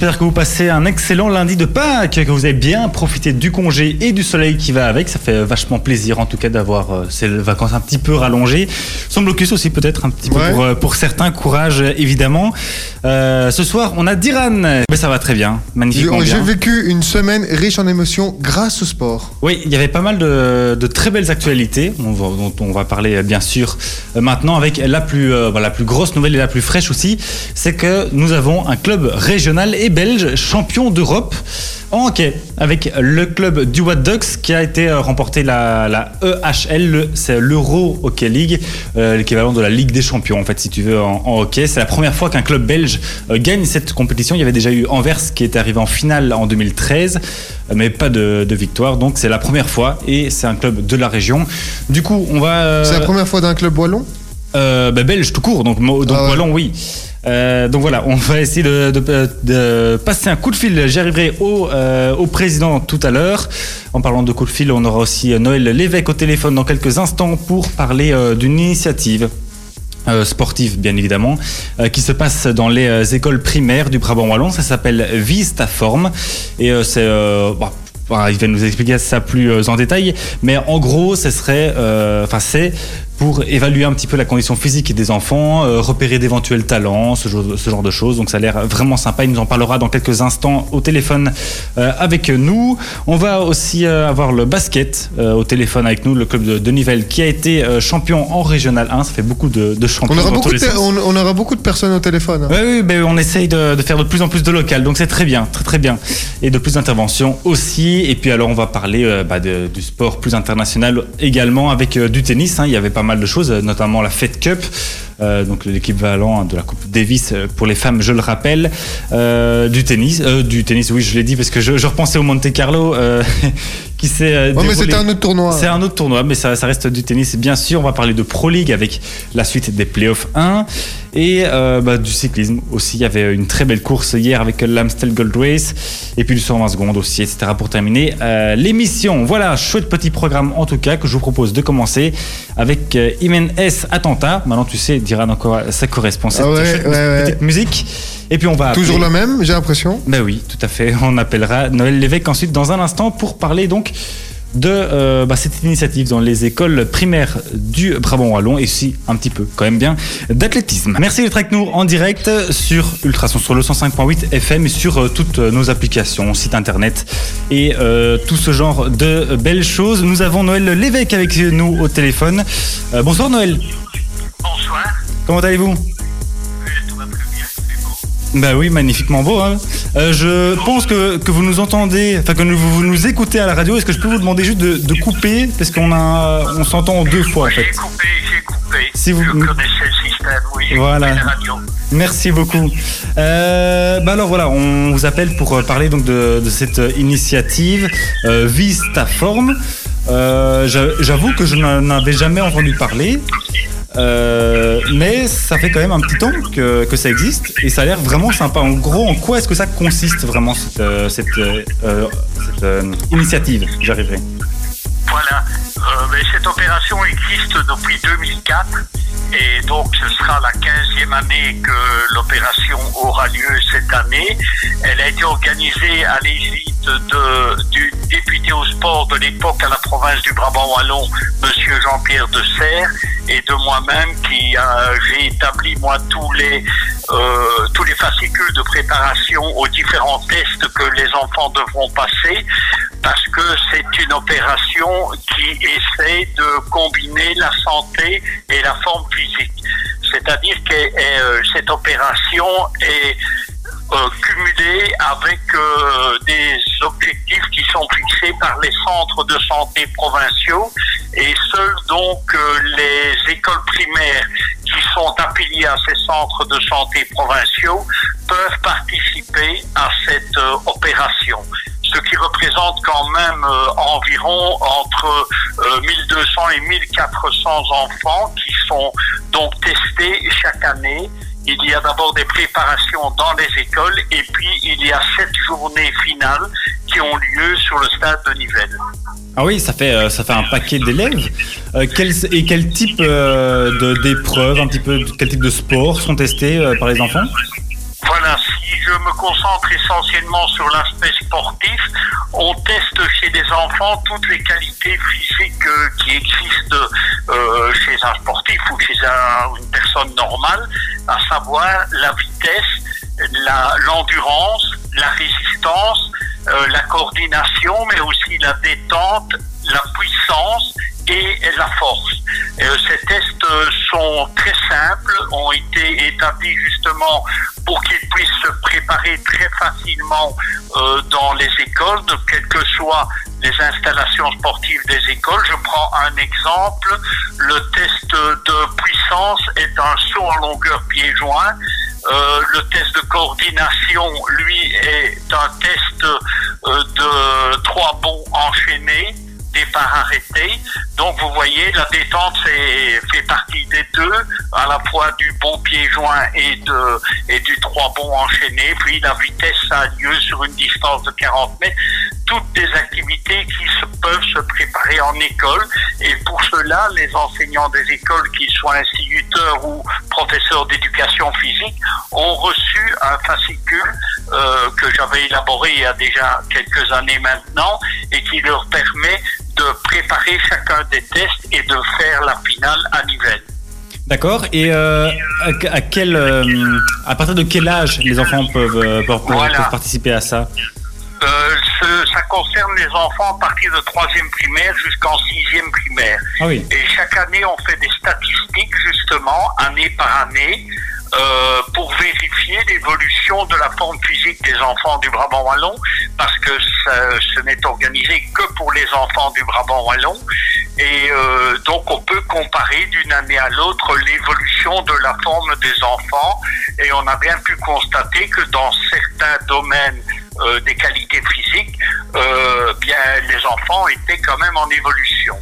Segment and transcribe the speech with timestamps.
[0.00, 3.50] J'espère que vous passez un excellent lundi de Pâques, que vous avez bien profité du
[3.50, 5.08] congé et du soleil qui va avec.
[5.08, 8.68] Ça fait vachement plaisir en tout cas d'avoir euh, ces vacances un petit peu rallongées.
[9.08, 10.52] Sans blocus aussi peut-être un petit peu Ouais.
[10.52, 11.32] pour, euh, pour certains.
[11.32, 12.54] Courage évidemment.
[13.04, 14.50] Euh, ce soir on a Diran.
[14.88, 18.84] Mais ça va très bien, magnifiquement J'ai vécu une semaine riche en émotions grâce au
[18.84, 19.34] sport.
[19.42, 22.70] Oui, il y avait pas mal de, de très belles actualités on va- dont on
[22.70, 23.76] va parler bien sûr
[24.14, 27.18] maintenant avec la plus, euh, la plus grosse nouvelle et la plus fraîche aussi,
[27.56, 31.34] c'est que nous avons un club régional et belge champion d'Europe
[31.90, 36.12] en hockey avec le club du What Ducks qui a été euh, remporté la, la
[36.22, 38.60] EHL, c'est l'Euro Hockey League,
[38.96, 41.66] euh, l'équivalent de la Ligue des Champions en fait si tu veux en, en hockey.
[41.66, 44.34] C'est la première fois qu'un club belge euh, gagne cette compétition.
[44.34, 47.16] Il y avait déjà eu Anvers qui était arrivé en finale en 2013,
[47.70, 48.98] euh, mais pas de, de victoire.
[48.98, 51.46] Donc c'est la première fois et c'est un club de la région.
[51.88, 52.64] Du coup, on va.
[52.64, 54.04] euh, C'est la première fois d'un club wallon?
[54.52, 56.30] bah, belge tout court, donc, donc Ah ouais.
[56.30, 56.72] wallon, oui.
[57.26, 60.86] Euh, donc voilà, on va essayer de, passer un coup de fil.
[60.86, 63.48] J'y arriverai au, euh, au président tout à l'heure.
[63.92, 66.64] En parlant de coup de fil, on aura aussi euh, Noël Lévesque au téléphone dans
[66.64, 69.28] quelques instants pour parler d'une initiative.
[70.24, 71.36] sportive bien évidemment
[71.92, 76.10] qui se passe dans les écoles primaires du Brabant wallon ça s'appelle Vise ta forme
[76.58, 77.06] et c'est
[77.60, 77.72] bah,
[78.08, 81.74] bah, il va nous expliquer ça plus en détail mais en gros ce serait
[82.24, 82.72] enfin c'est
[83.18, 87.28] pour évaluer un petit peu la condition physique des enfants, euh, repérer d'éventuels talents, ce
[87.28, 88.16] genre, ce genre de choses.
[88.16, 89.24] Donc ça a l'air vraiment sympa.
[89.24, 91.32] Il nous en parlera dans quelques instants au téléphone
[91.78, 92.78] euh, avec nous.
[93.08, 96.70] On va aussi euh, avoir le basket au téléphone avec nous, le club de, de
[96.70, 99.02] Nivelles qui a été champion en Régional 1.
[99.04, 100.14] Ça fait beaucoup de, de champions.
[100.16, 100.78] on aura, beaucoup de, les per- sens.
[100.78, 102.44] on, on aura beaucoup de personnes au téléphone.
[102.44, 102.48] hein.
[102.50, 105.06] Oui, oui, ben, on essaye de, faire de plus en plus de local, donc c'est
[105.08, 105.98] très bien, très très bien.
[106.42, 108.02] Et de plus d'interventions aussi.
[108.08, 112.60] Et puis alors on va parler bah, du sport plus international également avec du tennis.
[112.60, 112.66] hein.
[112.66, 114.58] Il y avait pas mal de choses, euh, notamment la Fed Cup.
[115.20, 118.70] euh, donc l'équivalent de la Coupe Davis euh, pour les femmes, je le rappelle,
[119.12, 122.52] Euh, du tennis, du tennis, oui, je l'ai dit parce que je, repensais au Monte
[122.52, 122.94] Carlo
[123.98, 125.52] qui s'est euh, mais c'était un autre tournoi.
[125.52, 127.80] c'est un autre tournoi, mais ça, ça reste du tennis, bien sûr.
[127.80, 129.00] On va parler de Pro League avec
[129.34, 130.64] la suite des playoffs 1
[131.14, 132.96] et euh, bah, du cyclisme aussi.
[132.98, 135.74] Il y avait une très belle course hier avec l'Amstel Gold Race
[136.16, 137.38] et puis du 120 secondes aussi, etc.
[137.58, 139.24] pour terminer euh, l'émission.
[139.24, 142.12] Voilà, chouette petit programme en tout cas que je vous propose de commencer
[142.56, 144.44] avec euh, Imen S Attentat.
[144.46, 146.30] Maintenant, tu sais, Diran encore, ça correspond.
[146.30, 147.24] Cette Ah ouais, ouais.
[147.24, 147.84] petite musique.
[148.30, 150.00] Et puis on va Toujours appeler- le même, j'ai l'impression.
[150.06, 150.94] ben oui, tout à fait.
[151.02, 153.92] On appellera Noël Lévesque ensuite dans un instant pour parler donc
[154.54, 159.14] de euh, bah, cette initiative dans les écoles primaires du Brabant Wallon et aussi un
[159.16, 159.94] petit peu quand même bien
[160.30, 160.96] d'athlétisme.
[160.98, 165.08] Merci d'être avec nous en direct sur Ultrason sur le 105.8 FM et sur euh,
[165.08, 167.04] toutes nos applications, site internet
[167.50, 170.02] et euh, tout ce genre de belles choses.
[170.02, 172.42] Nous avons Noël Lévesque avec nous au téléphone.
[172.94, 173.58] Euh, bonsoir Noël,
[174.42, 174.84] Bonsoir,
[175.26, 175.74] comment allez-vous?
[178.34, 179.40] Bah oui, magnifiquement beau.
[179.40, 179.56] hein.
[179.96, 183.54] Euh, je pense que, que vous nous entendez, enfin que vous nous écoutez à la
[183.54, 183.76] radio.
[183.76, 185.48] Est-ce que je peux vous demander juste de, couper?
[185.56, 188.78] Parce qu'on a, on s'entend deux fois J'ai coupé, j'ai coupé.
[188.94, 189.30] Si vous- Je
[190.08, 191.16] système, oui, Voilà.
[191.90, 192.70] Merci beaucoup.
[193.16, 197.88] Euh, bah alors voilà, on vous appelle pour euh, parler donc de, cette euh, initiative
[198.26, 198.82] euh, Vise
[200.08, 203.20] J'avoue que je n'en avais jamais entendu parler.
[203.98, 207.84] Euh, mais ça fait quand même un petit temps que, ça existe et ça a
[207.84, 208.60] l'air vraiment sympa.
[208.60, 211.64] En gros, en quoi est-ce que ça consiste vraiment cette, euh,
[212.62, 213.66] euh, initiative?
[213.80, 214.18] J'arriverai.
[215.10, 215.44] Voilà.
[215.78, 218.66] Euh, mais cette opération existe depuis 2004
[219.32, 224.38] et donc ce sera la 15e année que l'opération aura lieu cette année.
[224.82, 229.76] Elle a été organisée à l'égide de, du député au sport de l'époque à la
[229.76, 231.08] province du Brabant Wallon,
[231.42, 232.90] Monsieur Jean-Pierre de Serres,
[233.28, 234.56] et de moi-même qui
[235.08, 236.64] j'ai établi moi tous les
[237.10, 242.44] euh, tous les fascicules de préparation aux différents tests que les enfants devront passer
[243.02, 243.40] parce que
[243.70, 244.97] c'est une opération
[245.34, 249.64] qui essaie de combiner la santé et la forme physique.
[250.10, 252.46] C'est-à-dire que euh, cette opération
[252.80, 253.16] est
[253.92, 260.70] euh, cumulée avec euh, des objectifs qui sont fixés par les centres de santé provinciaux
[261.14, 262.20] et seuls donc
[262.76, 264.26] les écoles primaires
[264.64, 267.86] qui sont affiliées à ces centres de santé provinciaux
[268.26, 270.36] peuvent participer à cette
[270.66, 271.38] opération
[271.94, 275.26] ce qui représente quand même euh, environ entre
[275.58, 278.92] euh, 1200 et 1400 enfants qui sont
[279.32, 281.10] donc testés chaque année.
[281.46, 285.30] Il y a d'abord des préparations dans les écoles et puis il y a sept
[285.46, 286.46] journées finales
[286.86, 288.78] qui ont lieu sur le stade de Nivelles.
[289.34, 291.30] Ah oui, ça fait, euh, ça fait un paquet d'élèves.
[291.74, 296.60] Euh, quel, et quel type d'épreuves, un petit peu, quel type de sport sont testés
[296.78, 297.24] par les enfants?
[298.04, 298.36] Voilà,
[298.68, 301.80] si je me concentre essentiellement sur l'aspect sportif,
[302.32, 306.76] on teste chez des enfants toutes les qualités physiques euh, qui existent
[307.30, 310.68] euh, chez un sportif ou chez un- une personne normale,
[311.06, 313.07] à savoir la vitesse,
[313.86, 316.10] l'endurance, la résistance,
[316.48, 319.32] euh, la coordination, mais aussi la détente,
[319.72, 320.74] la puissance
[321.08, 322.14] et la force.
[322.60, 327.24] Euh, ces tests euh, sont très simples, ont été établis justement
[327.64, 330.36] pour qu'ils puissent se préparer très facilement
[330.76, 333.08] euh, dans les écoles, de quelles que soient
[333.42, 335.42] les installations sportives des écoles.
[335.46, 336.98] Je prends un exemple.
[337.38, 341.54] Le test de puissance est un saut en longueur pied-joint.
[342.06, 344.04] Euh, le test de coordination,
[344.38, 349.14] lui, est un test euh, de trois bonds enchaînés,
[349.52, 350.60] départ arrêté.
[350.96, 354.12] Donc vous voyez, la détente c'est, fait partie des deux,
[354.52, 358.74] à la fois du bon pied joint et, de, et du trois bonds enchaînés.
[358.80, 361.76] Puis la vitesse a lieu sur une distance de 40 mètres.
[362.26, 365.66] Toutes des activités qui se, peuvent se préparer en école.
[366.00, 371.80] Et pour cela, les enseignants des écoles, qu'ils soient instituteurs ou professeurs d'éducation physique,
[372.12, 373.92] ont reçu un fascicule
[374.32, 377.78] euh, que j'avais élaboré il y a déjà quelques années maintenant
[378.12, 379.20] et qui leur permet
[379.58, 383.42] de préparer chacun des tests et de faire la finale à Nivelles.
[384.06, 384.44] D'accord.
[384.52, 385.10] Et euh,
[385.70, 386.44] à, quel, euh,
[387.06, 389.56] à partir de quel âge les enfants peuvent, euh, peuvent, Voilà.
[389.58, 390.48] peuvent participer à ça?
[391.22, 391.26] Euh,
[392.12, 396.20] ça concerne les enfants à partir de troisième primaire jusqu'en sixième primaire.
[396.40, 396.66] Ah oui.
[396.70, 400.66] Et chaque année, on fait des statistiques, justement, année par année,
[401.14, 405.74] euh, pour vérifier l'évolution de la forme physique des enfants du Brabant Wallon,
[406.18, 406.50] parce que
[406.84, 410.16] ça- ce n'est organisé que pour les enfants du Brabant Wallon.
[410.78, 415.82] Et euh, donc, on peut comparer d'une année à l'autre l'évolution de la forme des
[415.82, 416.40] enfants.
[416.84, 420.00] Et on a bien pu constater que dans certains domaines
[420.40, 421.78] euh, des qualités physiques,
[422.14, 422.96] euh, bien,
[423.28, 425.34] les enfants étaient quand même en évolution.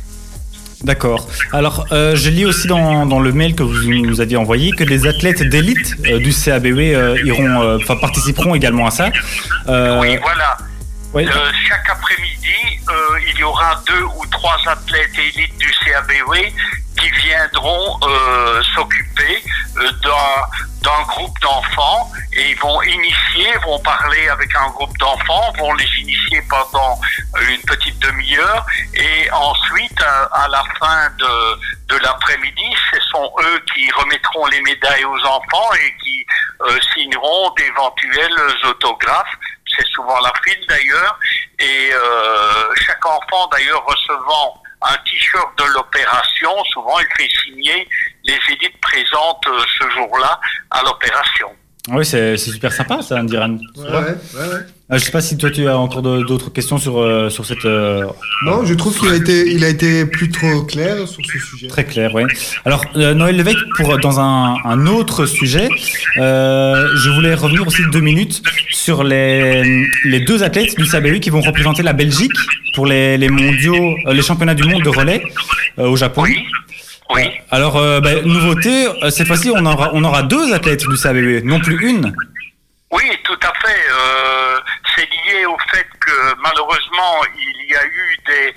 [0.85, 1.29] D'accord.
[1.53, 4.85] Alors, euh, je lis aussi dans, dans le mail que vous nous aviez envoyé que
[4.85, 9.11] les athlètes d'élite du CABW iront, participeront également à ça.
[9.67, 10.57] Oui, voilà.
[11.14, 16.53] Euh, chaque après-midi, euh, il y aura deux ou trois athlètes élites du CABW
[16.99, 19.43] qui viendront euh, s'occuper
[20.03, 25.88] d'un groupe d'enfants et ils vont initier, vont parler avec un groupe d'enfants, vont les
[26.00, 26.99] initier pendant
[27.49, 28.64] une petite demi-heure
[28.94, 35.05] et ensuite, à, la fin de, de l'après-midi, ce sont eux qui remettront les médailles
[35.05, 36.26] aux enfants et qui
[36.94, 39.37] signeront d'éventuels autographes
[39.76, 41.19] c'est souvent la file d'ailleurs,
[41.58, 47.88] et euh, chaque enfant d'ailleurs recevant un t-shirt de l'opération, souvent il fait signer
[48.25, 50.40] les élites présentes euh, ce jour-là
[50.70, 51.55] à l'opération.
[51.88, 53.59] Oui, c'est super sympa ça, Ndiran.
[53.77, 54.44] Ouais, ouais, ouais.
[54.93, 57.65] Euh, je sais pas si toi tu as encore d'autres questions sur, euh, sur cette.
[57.65, 58.05] euh,
[58.44, 61.67] Non, je trouve qu'il a été, il a été plus trop clair sur ce sujet.
[61.69, 62.23] Très clair, oui.
[62.65, 65.69] Alors, euh, Noël Lévesque, pour, dans un, un autre sujet,
[66.19, 71.31] euh, je voulais revenir aussi deux minutes sur les, les deux athlètes du CABU qui
[71.31, 72.33] vont représenter la Belgique
[72.75, 75.23] pour les, les mondiaux, les championnats du monde de relais
[75.79, 76.25] euh, au Japon.
[77.11, 77.23] Oui.
[77.50, 81.43] Alors, euh, bah, nouveauté, euh, cette fois-ci, on aura, on aura deux athlètes du CABU,
[81.44, 82.14] non plus une.
[82.91, 83.85] Oui, tout à fait.
[83.91, 84.58] Euh,
[84.94, 88.54] c'est lié au fait que malheureusement, il y a eu des,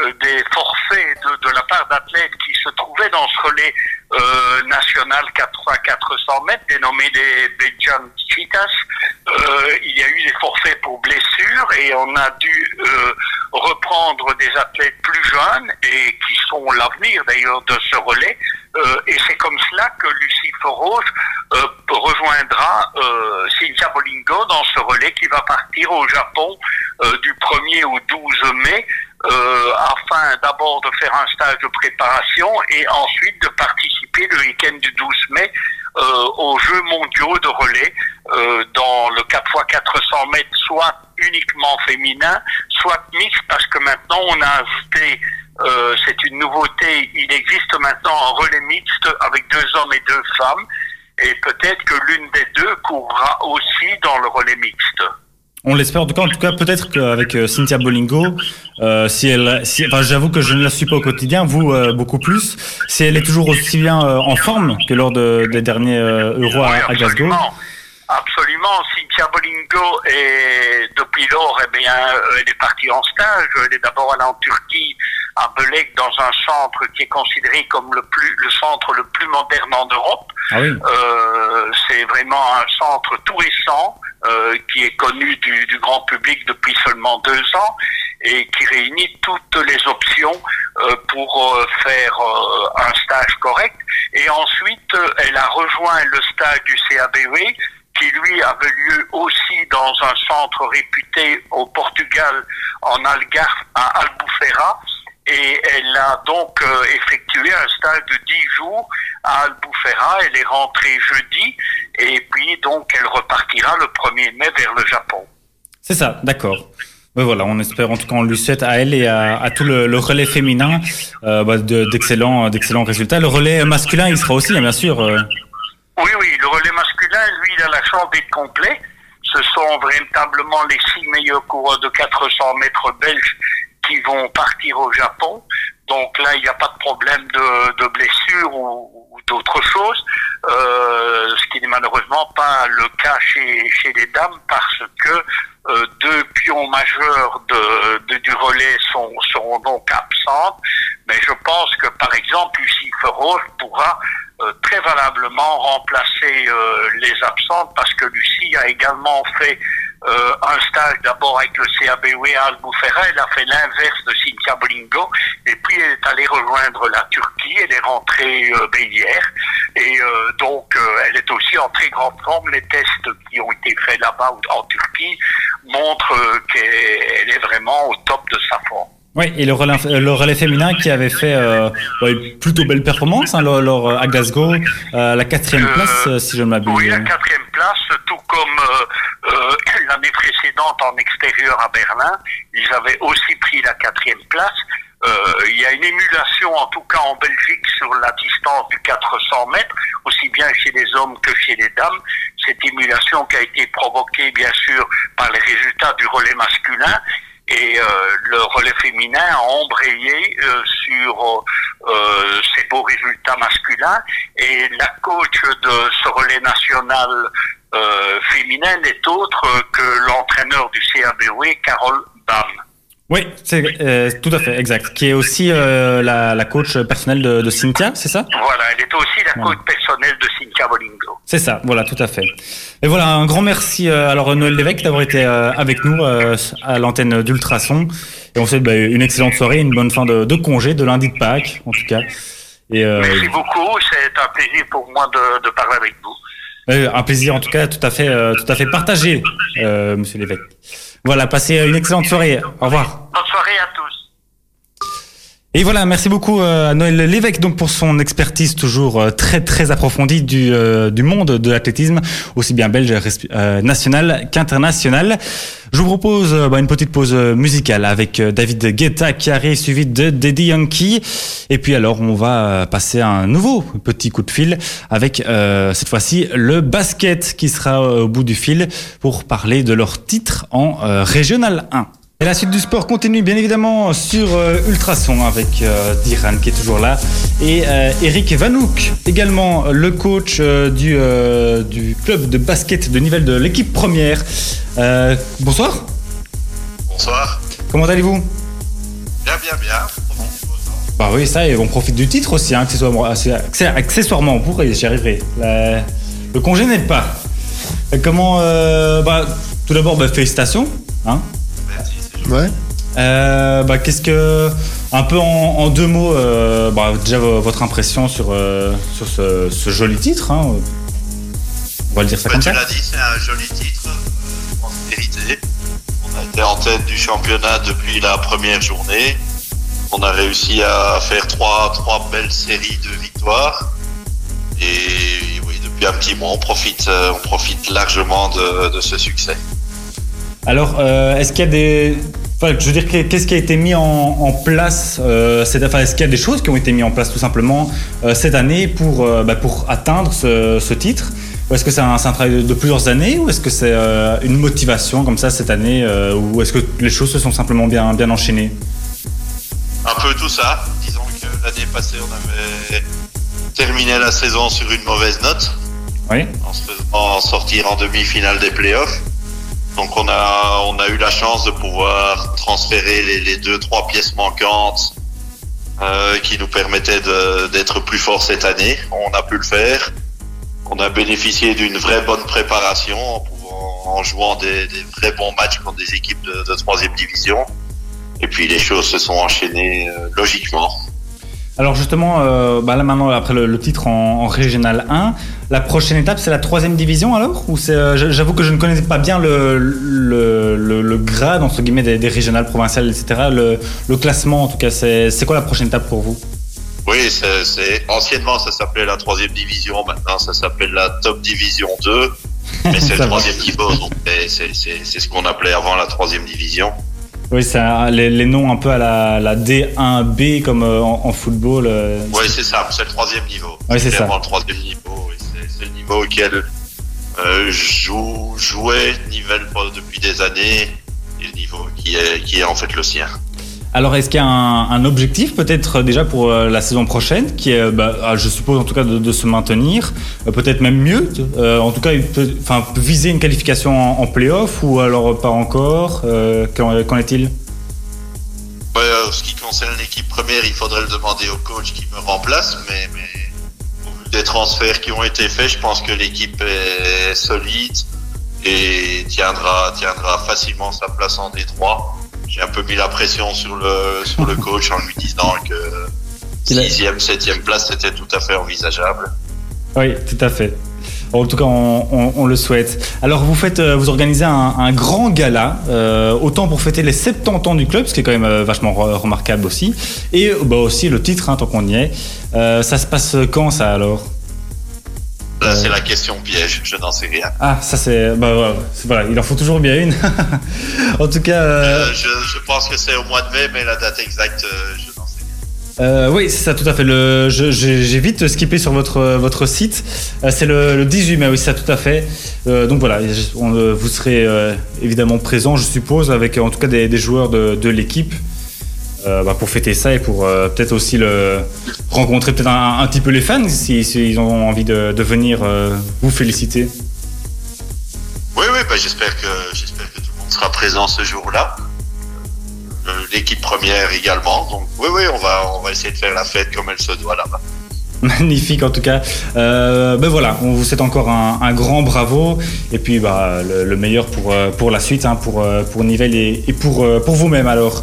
[0.00, 3.74] euh, des forfaits de, de la part d'athlètes qui se trouvaient dans ce relais
[4.14, 8.66] euh, national 4 à 400 mètres, dénommé les Belgian Cheetahs.
[9.28, 13.14] Euh, il y a eu des forfaits pour blessures et on a dû euh,
[13.52, 18.38] reprendre des athlètes plus jeunes et qui sont l'avenir d'ailleurs de ce relais.
[18.76, 21.02] Euh, et c'est comme cela que Lucie Foros
[21.52, 26.58] euh, rejoindra euh, Cynthia Bolingo dans ce relais qui va partir au Japon
[27.22, 28.86] du 1er au 12 mai
[29.24, 34.76] euh, afin d'abord de faire un stage de préparation et ensuite de participer le week-end
[34.80, 35.52] du 12 mai
[35.98, 37.94] euh, aux Jeux mondiaux de relais
[38.32, 44.62] euh, dans le 4x400 mètres, soit uniquement féminin, soit mixte, parce que maintenant on a
[44.62, 45.20] ajouté,
[45.60, 50.22] euh, c'est une nouveauté, il existe maintenant un relais mixte avec deux hommes et deux
[50.38, 50.66] femmes,
[51.18, 55.02] et peut-être que l'une des deux courra aussi dans le relais mixte.
[55.64, 56.52] On l'espère en tout cas.
[56.52, 58.36] Peut-être qu'avec euh, Cynthia Bolingo,
[58.80, 61.72] euh, si elle, si, enfin, j'avoue que je ne la suis pas au quotidien, vous
[61.72, 62.56] euh, beaucoup plus.
[62.88, 66.36] Si elle est toujours aussi bien euh, en forme que lors de, des derniers euh,
[66.36, 67.30] Euros à, à Glasgow.
[68.08, 68.82] absolument.
[68.96, 71.92] Cynthia Bolingo est, depuis lors, eh bien,
[72.40, 73.48] elle est partie en stage.
[73.66, 74.96] Elle est d'abord allée en Turquie
[75.36, 79.26] à Belek dans un centre qui est considéré comme le plus le centre le plus
[79.28, 80.32] moderne en Europe.
[80.50, 80.68] Ah oui.
[80.68, 86.46] Euh, c'est vraiment un centre tout récent euh, qui est connu du, du, grand public
[86.46, 87.76] depuis seulement deux ans
[88.22, 90.40] et qui réunit toutes les options
[90.80, 93.76] euh, pour euh, faire euh, un stage correct.
[94.14, 97.36] Et ensuite, elle a rejoint le stage du CABW
[97.98, 102.44] qui lui avait lieu aussi dans un centre réputé au Portugal,
[102.80, 104.80] en Algarve, à Albufeira.
[105.26, 108.88] Et elle a donc euh, effectué un stage de 10 jours
[109.22, 110.18] à Albufeira.
[110.26, 111.56] Elle est rentrée jeudi
[111.98, 115.24] et puis donc elle repartira le 1er mai vers le Japon.
[115.80, 116.68] C'est ça, d'accord.
[117.14, 119.50] Mais voilà, on espère en tout cas, on lui souhaite à elle et à, à
[119.50, 120.80] tout le, le, relais féminin
[121.24, 123.20] euh, bah, d'excellents d'excellents résultats.
[123.20, 124.98] Le relais masculin, il sera aussi, hein, bien sûr.
[125.00, 125.18] Euh...
[125.98, 128.80] Oui, oui, le relais masculin, lui, il a la chance d'être complet.
[129.22, 133.36] Ce sont véritablement les six meilleurs coureurs de 400 mètres belges
[133.86, 135.42] qui vont partir au Japon.
[135.88, 140.04] Donc là, il n'y a pas de problème de, de blessure ou, ou d'autres choses,
[140.48, 145.24] euh, ce qui n'est malheureusement pas le cas chez, chez les dames parce que
[145.68, 150.58] euh, deux pions majeurs de, de, du relais sont, seront donc absentes.
[151.06, 153.98] Mais je pense que, par exemple, Lucie Feroz pourra
[154.40, 159.58] euh, très valablement remplacer euh, les absentes parce que Lucie a également fait
[160.08, 164.56] euh, un stage d'abord avec le CABW à Albufeira, elle a fait l'inverse de Cynthia
[164.56, 165.08] Bolingo
[165.46, 168.68] et puis elle est allée rejoindre la Turquie, elle est rentrée euh,
[169.76, 172.50] et euh, donc elle est aussi en très grande forme.
[172.50, 175.16] Les tests qui ont été faits là-bas en Turquie
[175.64, 178.90] montrent qu'elle est vraiment au top de sa forme.
[179.14, 181.68] Oui, et le relais, le relais féminin qui avait fait euh,
[182.00, 186.48] une plutôt belle performance hein, à Glasgow, euh, la quatrième euh, place, si je ne
[186.48, 186.72] m'abuse.
[186.74, 188.48] Oui, la quatrième place, tout comme
[189.86, 192.18] l'année précédente en extérieur à Berlin,
[192.54, 194.58] ils avaient aussi pris la quatrième place.
[195.46, 199.46] il y a une émulation, en tout cas en Belgique, sur la distance du 400
[199.52, 199.76] mètres,
[200.06, 202.00] aussi bien chez les hommes que chez les dames.
[202.46, 204.88] Cette émulation qui a été provoquée, bien sûr,
[205.18, 206.98] par les résultats du relais masculin
[207.48, 207.82] et euh,
[208.30, 211.44] le relais féminin a embrayé euh, sur
[211.86, 214.02] euh, ces beaux résultats masculins
[214.36, 217.08] et la coach de ce relais national
[218.30, 222.62] féminin n'est autre que l'entraîneur du CABW, Carole Bam.
[223.12, 224.94] Oui, c'est euh, tout à fait exact.
[224.94, 228.24] Qui est aussi euh, la, la, coach personnelle de, de Cynthia, c'est ça?
[228.32, 231.18] Voilà, elle est aussi la coach personnelle de Cynthia Bolingo.
[231.26, 232.24] C'est ça, voilà, tout à fait.
[232.84, 236.36] Et voilà, un grand merci euh, alors Noël Lévesque d'avoir été euh, avec nous euh,
[236.64, 237.86] à l'antenne d'Ultrason.
[238.34, 241.10] Et on souhaite bah, une excellente soirée, une bonne fin de, de, congé, de lundi
[241.10, 242.00] de Pâques, en tout cas.
[242.72, 246.88] Et, merci beaucoup, c'est un plaisir pour moi de, de parler avec vous.
[246.92, 249.22] un plaisir en tout cas, tout à fait, tout à fait partagé,
[249.56, 250.42] Monsieur Lévesque.
[251.04, 252.40] Voilà, passez une excellente soirée.
[252.60, 253.08] Au revoir.
[253.12, 253.81] Bonne soirée à tous.
[255.54, 260.22] Et voilà, merci beaucoup à Noël Lévesque donc pour son expertise toujours très très approfondie
[260.22, 262.00] du, euh, du monde de l'athlétisme,
[262.36, 262.90] aussi bien belge,
[263.34, 265.18] euh, national qu'international.
[265.74, 270.08] Je vous propose bah, une petite pause musicale avec David Guetta qui arrive suivi de
[270.08, 271.02] Daddy Yankee.
[271.50, 274.56] Et puis alors on va passer un nouveau petit coup de fil
[274.88, 278.68] avec euh, cette fois-ci le basket qui sera au bout du fil
[279.00, 281.88] pour parler de leur titre en euh, Régional 1.
[282.22, 286.50] Et la suite du sport continue bien évidemment sur euh, Ultrason avec euh, Diran qui
[286.50, 286.96] est toujours là
[287.40, 290.96] et euh, Eric Vanouk, également le coach euh, du,
[291.68, 294.24] du club de basket de Nivelles de l'équipe première.
[295.40, 295.84] bonsoir.
[296.88, 297.40] Bonsoir.
[297.72, 298.22] Comment allez-vous?
[299.24, 299.80] Bien, bien, bien.
[300.96, 303.02] Bah oui, ça, et on profite du titre aussi, hein, accessoirement,
[303.74, 305.18] accessoirement pour j'y arriverai.
[305.40, 307.16] Le congé n'est pas.
[308.00, 308.38] Comment
[309.02, 309.26] bah,
[309.66, 310.68] Tout d'abord, bah, félicitations.
[311.04, 311.20] Hein
[312.28, 312.50] Ouais.
[312.96, 314.50] Euh, bah, qu'est-ce que
[314.92, 319.48] un peu en, en deux mots, euh, bah, déjà votre impression sur euh, sur ce,
[319.50, 320.30] ce, joli titre.
[320.30, 320.56] Hein.
[321.90, 322.52] On va le dire ça bah, comme tu ça.
[322.52, 323.88] Tu l'as dit, c'est un joli titre,
[324.50, 325.40] je pense mérité.
[326.04, 329.16] On a été en tête du championnat depuis la première journée.
[329.90, 333.72] On a réussi à faire trois trois belles séries de victoires.
[334.60, 339.36] Et oui, depuis un petit mois, on profite on profite largement de, de ce succès.
[340.46, 341.96] Alors, euh, est-ce qu'il y a des.
[342.36, 345.92] Enfin, je veux dire, qu'est-ce qui a été mis en, en place euh, enfin, Est-ce
[345.92, 347.70] qu'il y a des choses qui ont été mises en place tout simplement
[348.02, 351.12] euh, cette année pour, bah, pour atteindre ce, ce titre?
[351.48, 353.72] Ou est-ce que c'est un, un, travail de plusieurs années Ou est-ce que c'est
[354.22, 357.94] une motivation comme ça cette année Ou est-ce que les choses se sont simplement bien,
[357.94, 358.50] bien enchaînées?
[359.84, 360.64] Un peu tout ça.
[360.84, 362.82] Disons que l'année passée, on avait
[363.54, 365.52] terminé la saison sur une mauvaise note.
[366.10, 366.24] Oui.
[366.44, 369.00] En se faisant sortir en demi-finale des playoffs.
[369.76, 373.86] Donc on a, on a eu la chance de pouvoir transférer les, les deux, trois
[373.86, 374.94] pièces manquantes
[375.80, 378.78] euh, qui nous permettait de- d'être plus fort cette année.
[378.90, 379.90] On a pu le faire.
[380.70, 382.98] On a bénéficié d'une vraie bonne préparation
[383.86, 387.38] en, jouant des, vrais bons matchs contre des équipes de, de troisième division.
[388.20, 390.70] Et puis les choses se sont enchaînées euh, logiquement.
[391.58, 395.14] Alors justement, euh, bah là maintenant, après le, le titre en, en Régional 1,
[395.50, 397.44] la prochaine étape, c'est la troisième division alors?
[397.48, 401.82] Ou c'est, euh, J'avoue que je ne connais pas bien le, le, grade, entre guillemets,
[401.82, 403.28] des, des régionales, provinciales, etc.
[403.30, 406.18] Le, classement, en tout cas, c'est c'est quoi la prochaine étape pour vous?
[406.86, 411.68] Oui, c'est, c'est- anciennement ça s'appelait la troisième division, maintenant ça s'appelle la top division
[411.84, 412.10] 2.
[412.64, 413.92] Mais c'est le troisième niveau, donc
[414.26, 416.72] c'est, c'est ce qu'on appelait avant la troisième division.
[417.32, 421.12] Oui, c'est les, les noms un peu à la, la D1B comme euh, en, en
[421.12, 421.64] football.
[421.66, 423.58] euh, Oui, c'est ça, c'est le troisième niveau.
[423.70, 424.06] Ouais, c'est ça.
[424.06, 425.06] le troisième niveau.
[425.08, 426.44] oui, c'est, c'est le niveau auquel
[427.24, 430.68] euh, joue, jouait Nivelle depuis des années
[431.20, 433.06] et le niveau qui est, qui est en fait le sien.
[433.74, 437.34] Alors, est-ce qu'il y a un, objectif peut-être euh, déjà pour euh, la saison prochaine,
[437.36, 439.94] qui est, bah, ah, je suppose en tout cas, de, se maintenir,
[440.26, 441.92] euh, peut-être même mieux, en tout cas,
[442.40, 446.02] enfin, viser une qualification en, en play-off ou alors pas encore
[446.54, 447.30] Qu'en est-il?
[448.76, 452.56] Euh, ce qui concerne l'équipe première, il faudrait le demander au coach qui me remplace,
[452.68, 452.88] mais,
[453.86, 457.76] au vu des transferts qui ont été faits, je pense que l'équipe est solide
[458.44, 462.01] et tiendra, tiendra facilement sa place en D3.
[462.34, 465.54] J'ai un peu mis la pression sur le, sur le coach en lui disant que
[466.50, 469.12] Il a- sixième, septième place, c'était tout à fait envisageable.
[469.76, 470.54] Oui, tout à fait.
[471.12, 472.96] En tout cas, on, on- on le souhaite.
[473.02, 476.92] Alors, vous faites, euh, vous organisez un, un grand gala, euh, autant pour fêter les
[476.94, 479.74] 70 ans du club, ce qui est quand même euh, vachement re- remarquable aussi,
[480.14, 481.92] et bah, aussi le titre, hein, tant qu'on y est.
[482.34, 484.06] Euh, ça se passe quand ça alors?
[485.42, 485.54] Là, Euh.
[485.60, 487.26] c'est la question piège, je n'en sais rien.
[487.40, 489.92] Ah, ça c'est, bah c'est- il en faut toujours bien une.
[491.00, 493.64] en tout cas, euh, Euh, je, je pense que c'est au mois de mai, mais
[493.64, 496.08] la date exacte, euh, je n'en sais rien.
[496.10, 496.84] oui, c'est ça, tout à fait.
[496.84, 499.82] Le, je- j'ai j'ai vite skippé sur votre votre site.
[500.30, 502.06] C'est le, le 18 mai, oui, c'est ça, tout à fait.
[502.46, 503.00] Donc voilà,
[503.36, 504.26] on, vous serez
[504.80, 508.14] évidemment présent, je suppose, avec en tout cas des, des joueurs de, de l'équipe.
[509.06, 511.40] Euh, bah, pour fêter ça et pour euh, peut-être aussi le,
[511.90, 515.02] rencontrer peut-être un, un petit peu les fans si, si ils ont envie de, de
[515.02, 516.68] venir euh, vous féliciter.
[518.36, 521.56] Oui, oui, bah, j'espère que j'espère que tout le monde sera présent ce jour-là.
[523.12, 524.48] L'équipe première également.
[524.50, 526.92] Donc oui, oui, on va on va essayer de faire la fête comme elle se
[526.92, 527.40] doit là-bas.
[528.02, 529.02] Magnifique en tout cas.
[529.36, 532.38] Euh, ben voilà, on vous souhaite encore un, un grand bravo
[532.72, 536.44] et puis bah, le, le meilleur pour, pour la suite, hein, pour, pour Nivelle et,
[536.46, 537.82] et pour, pour vous-même alors.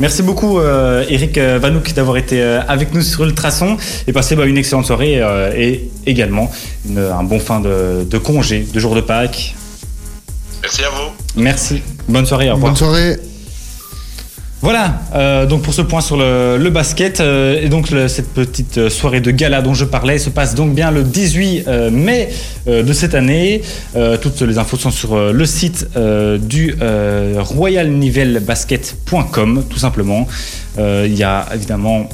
[0.00, 4.36] Merci beaucoup euh, Eric euh, Vanouk d'avoir été euh, avec nous sur Ultrason et passé
[4.36, 6.50] bah, une excellente soirée euh, et également
[6.88, 9.54] une- un bon fin de, de congé, de jour de Pâques.
[10.62, 11.12] Merci à vous.
[11.42, 12.72] Merci, bonne soirée, au revoir.
[12.72, 13.16] Bonne soirée.
[14.60, 18.90] Voilà, euh, donc pour ce point sur le, basket, euh, et donc cette petite euh,
[18.90, 22.28] soirée de gala dont je parlais se passe donc bien le 18 euh, mai
[22.66, 23.62] de cette année.
[24.20, 26.74] Toutes les infos sont sur le site du
[27.38, 30.26] royalnivelbasket.com tout simplement.
[30.78, 32.08] Il y a évidemment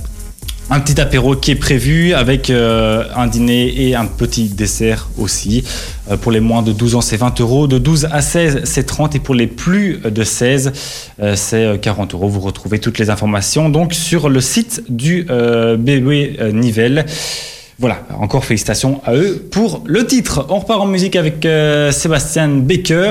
[0.71, 5.65] un petit apéro qui est prévu avec euh, un dîner et un petit dessert aussi.
[6.11, 7.67] Euh, pour les moins de 12 ans, c'est 20 euros.
[7.67, 9.15] De 12 à 16, c'est 30.
[9.15, 10.73] Et pour les plus de 16,
[11.21, 12.29] euh, c'est euh, 40 euros.
[12.29, 17.07] Vous retrouvez toutes les informations donc sur le site du BB Nivelles.
[17.81, 20.47] Voilà, encore félicitations à eux pour le titre.
[20.49, 23.11] On repart en musique avec euh, Sébastien Baker.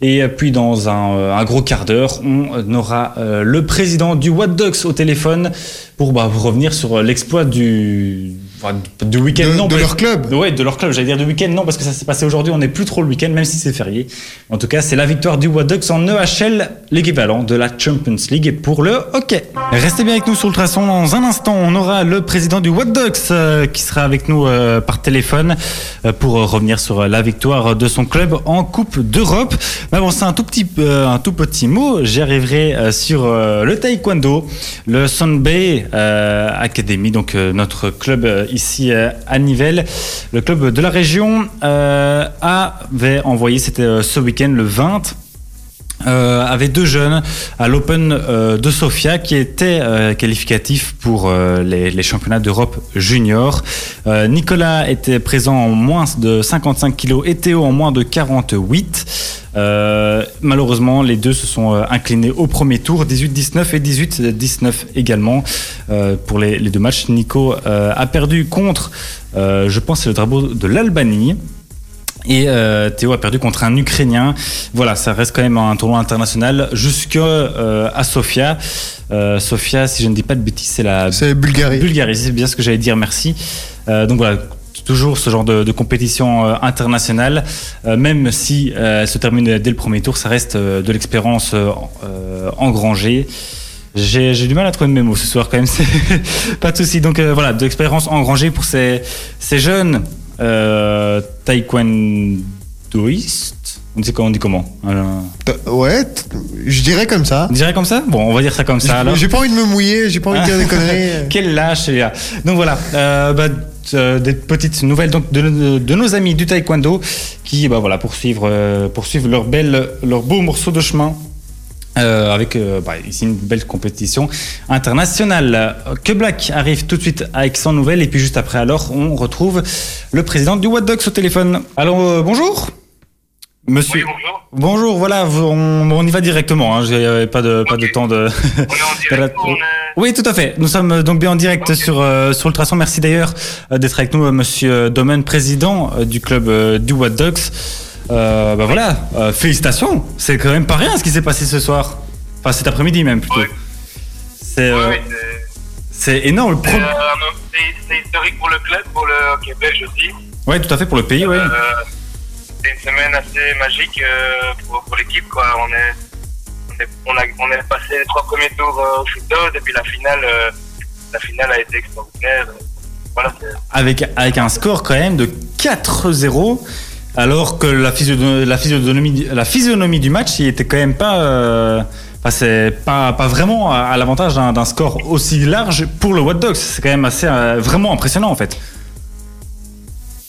[0.00, 4.30] Et puis dans un, euh, un gros quart d'heure, on aura euh, le président du
[4.30, 5.50] What Dogs au téléphone
[5.96, 9.48] pour bah, revenir sur l'exploit du, enfin, du week-end.
[9.48, 10.32] De- non, de leur club.
[10.32, 10.92] Ouais, de leur club.
[10.92, 12.52] J'allais dire du week-end, non, parce que ça s'est passé aujourd'hui.
[12.52, 14.06] On n'est plus trop le week-end, même si c'est férié.
[14.50, 18.60] En tout cas, c'est la victoire du Dogs en EHL, l'équivalent de la Champions League
[18.62, 19.44] pour le hockey.
[19.72, 20.86] Restez bien avec nous sur le traçon.
[20.86, 24.46] Dans un instant, on aura le président du What Dogs euh, qui sera avec nous
[24.46, 25.56] euh, par téléphone
[26.04, 29.54] euh, pour revenir sur euh, la victoire de son club en Coupe d'Europe.
[29.92, 32.04] Mais bon, c'est un tout petit, un tout petit mot.
[32.04, 34.46] J'y arriverai euh, sur le taekwondo,
[34.86, 39.84] le Sunbay Academy, donc notre club ici euh, à Nivelles.
[40.32, 45.14] Le club de la région euh, avait envoyé, c'était euh, ce week-end, le 20
[46.06, 47.22] euh, avait deux jeunes
[47.58, 53.62] à l'Open euh, de Sofia qui étaient euh, qualificatifs pour euh, les, championnats d'Europe junior.
[54.06, 59.04] Nicolas était présent en moins de 55 kilos et Théo en moins de 48.
[59.56, 65.42] Euh, malheureusement, les deux se sont inclinés au premier tour, 18-19 et 18-19 également
[66.26, 67.08] pour les, deux matchs.
[67.08, 68.90] Nico a perdu contre,
[69.34, 71.36] je pense, le drapeau de l'Albanie.
[72.28, 74.34] Et euh, Théo a perdu contre un Ukrainien.
[74.74, 78.58] Voilà, ça reste quand même un tournoi international jusqu'à euh, à Sofia.
[79.10, 81.78] Euh, Sofia, si je ne dis pas de bêtises, c'est la C'est Bulgarie.
[81.78, 82.14] Bulgarie.
[82.14, 82.96] C'est bien ce que j'allais dire.
[82.96, 83.34] Merci.
[83.86, 84.36] Donc voilà.
[84.84, 87.44] Toujours ce genre de, de compétition internationale,
[87.84, 90.92] Euh, même si euh, elle se termine dès le premier tour, ça reste euh, de
[90.92, 91.54] l'expérience
[92.56, 93.26] engrangée.
[93.94, 96.76] J'ai j'ai du mal à trouver mes mots ce soir quand même, c'est pas de
[96.76, 97.00] souci.
[97.00, 99.02] Donc voilà, de l'expérience engrangée pour ces,
[99.38, 100.02] ces jeunes
[100.40, 101.20] euh.
[103.96, 104.64] On dit, on dit comment?
[104.86, 105.20] Euh,
[105.70, 106.04] Ouais,
[106.66, 107.48] je dirais comme ça.
[107.50, 108.02] On dirait comme ça?
[108.06, 109.04] Bon, on va dire ça comme ça.
[109.16, 111.28] J'ai pas envie de me mouiller, j'ai pas envie de dire des conneries.
[111.28, 112.12] Quel lâche celui-là.
[112.44, 113.48] Donc voilà, euh, bah,
[113.94, 117.00] euh, des petites nouvelles donc de, de- de nos amis du taekwondo
[117.44, 121.14] qui bah, voilà, poursuivent, euh, poursuivent leur, belle, leur beau morceau de chemin.
[121.98, 124.28] Euh, avec euh, bah, ici une belle compétition
[124.68, 125.54] internationale.
[125.54, 128.92] Euh, Que Black arrive tout de suite avec 100 nouvelles et puis juste après alors
[128.94, 129.62] on retrouve
[130.12, 131.62] le président du What Dogs au téléphone.
[131.76, 132.70] Alors euh, bonjour
[133.66, 134.00] Monsieur.
[134.00, 134.48] Oui, bonjour.
[134.50, 138.28] Bonjour, voilà, on, on y va directement, hein, j'avais pas de, pas de temps de...
[138.56, 139.58] On est en direct ou on est...
[139.98, 140.54] Oui, tout à fait.
[140.56, 141.76] Nous sommes euh, donc bien en direct Ok.
[141.76, 142.76] sur euh, sur Ultrason.
[142.76, 143.34] Merci d'ailleurs
[143.70, 147.40] euh, d'être avec nous, euh, Monsieur Domen, président euh, du club euh, du What Dogs.
[148.10, 150.04] Euh, bah voilà, euh, félicitations.
[150.16, 151.98] C'est quand même pas rien ce qui s'est passé ce soir.
[152.40, 153.40] Enfin, cet après-midi même plutôt.
[153.40, 153.50] Ouais.
[154.40, 154.96] C'est Oui, euh,
[155.90, 156.60] c'est- énorme.
[156.62, 156.80] Pro- euh,
[157.88, 160.10] c'est- historique pour le club, pour le hockey belge aussi.
[160.46, 161.26] Ouais, tout à fait pour le pays.
[161.26, 161.38] Ouais.
[162.62, 164.02] C'est une semaine assez magique
[164.66, 165.28] pour, pour l'équipe.
[165.28, 165.44] Quoi.
[165.58, 165.94] On, est,
[166.70, 169.72] on, est, on, a, on est passé les trois premiers tours au shootout et puis
[169.74, 170.20] la finale,
[171.12, 172.46] la finale a été extraordinaire.
[173.14, 173.34] Voilà,
[173.72, 175.26] avec, avec un score quand même de
[175.58, 176.64] 4-0,
[177.18, 181.16] alors que la, physio- la, physionomie, la physionomie du match, il était quand même pas.
[181.18, 181.82] euh,
[182.20, 186.34] enfin, c'est pas, pas vraiment à, à l'avantage d'un score aussi large pour le What
[186.34, 186.54] Dogs.
[186.54, 188.56] C'est quand même assez euh, vraiment impressionnant en fait.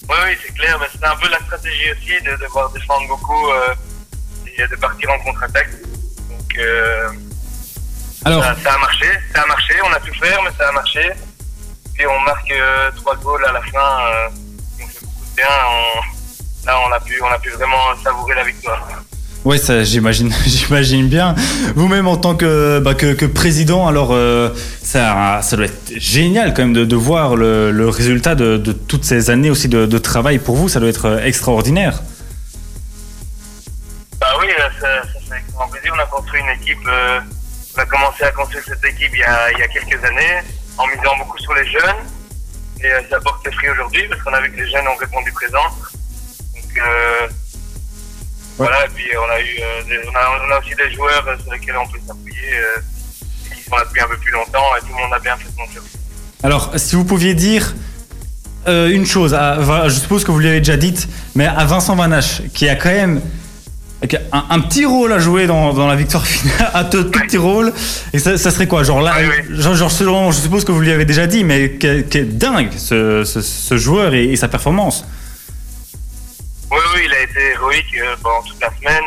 [0.09, 3.47] Oui, oui, c'est clair, mais c'est un peu la stratégie aussi de devoir défendre beaucoup
[3.49, 3.75] euh,
[4.57, 5.69] et de partir en contre-attaque.
[6.31, 7.09] Donc, euh,
[8.25, 10.71] Alors, ça, ça a marché, ça a marché, on a pu faire, mais ça a
[10.71, 11.11] marché.
[11.93, 12.51] Puis on marque
[12.95, 13.91] trois goals à la fin,
[14.81, 15.45] on fait beaucoup de bien.
[15.69, 16.18] On-
[16.65, 18.87] là, on a, pu, on a pu vraiment savourer la victoire.
[19.45, 21.35] ouais, ça, j'imagine, j'imagine bien.
[21.75, 24.49] Vous-même en tant que, bah, que, que président, alors euh,
[24.83, 28.71] ça, ça doit être génial quand même de, de voir le, le résultat de, de
[28.71, 30.69] toutes ces années aussi de, de travail pour vous.
[30.69, 32.01] Ça doit être euh, extraordinaire.
[34.19, 34.47] Bah oui,
[34.81, 35.93] ça, ça fait extrêmement plaisir.
[35.95, 37.19] On a construit une équipe, euh,
[37.77, 40.41] on a commencé à construire cette équipe il y a, il y a quelques années,
[40.77, 41.95] en misant beaucoup sur les jeunes.
[42.83, 44.95] Et euh, ça porte ses fruits aujourd'hui, parce qu'on a vu que les jeunes ont
[44.95, 45.63] répondu présent.
[48.57, 51.25] Voilà, et puis on a eu euh, des- on, a, on a aussi des joueurs
[51.27, 52.81] euh, sur lesquels on peut s'appuyer, euh,
[53.55, 55.45] qui sont là depuis un peu plus longtemps, et tout le monde a bien fait
[55.55, 55.83] son job.
[56.43, 57.73] Alors, si vous pouviez dire
[58.67, 62.41] euh, une chose, à- je suppose que vous l'avez déjà dite, mais à Vincent Vanache,
[62.53, 63.21] qui a quand même
[64.09, 67.03] qui a un, un petit rôle à jouer dans, dans la victoire finale, un tout,
[67.05, 67.71] tout petit rôle,
[68.13, 68.83] et ça, ça serait quoi?
[68.83, 69.55] Genre là, oui.
[69.57, 72.23] genre, genre je suppose que vous lui avez déjà dit, mais qui est, qui est
[72.25, 75.05] dingue ce, ce, ce joueur et, et sa performance.
[76.71, 79.03] Oui, oui, il a été héroïque euh, pendant toute la semaine.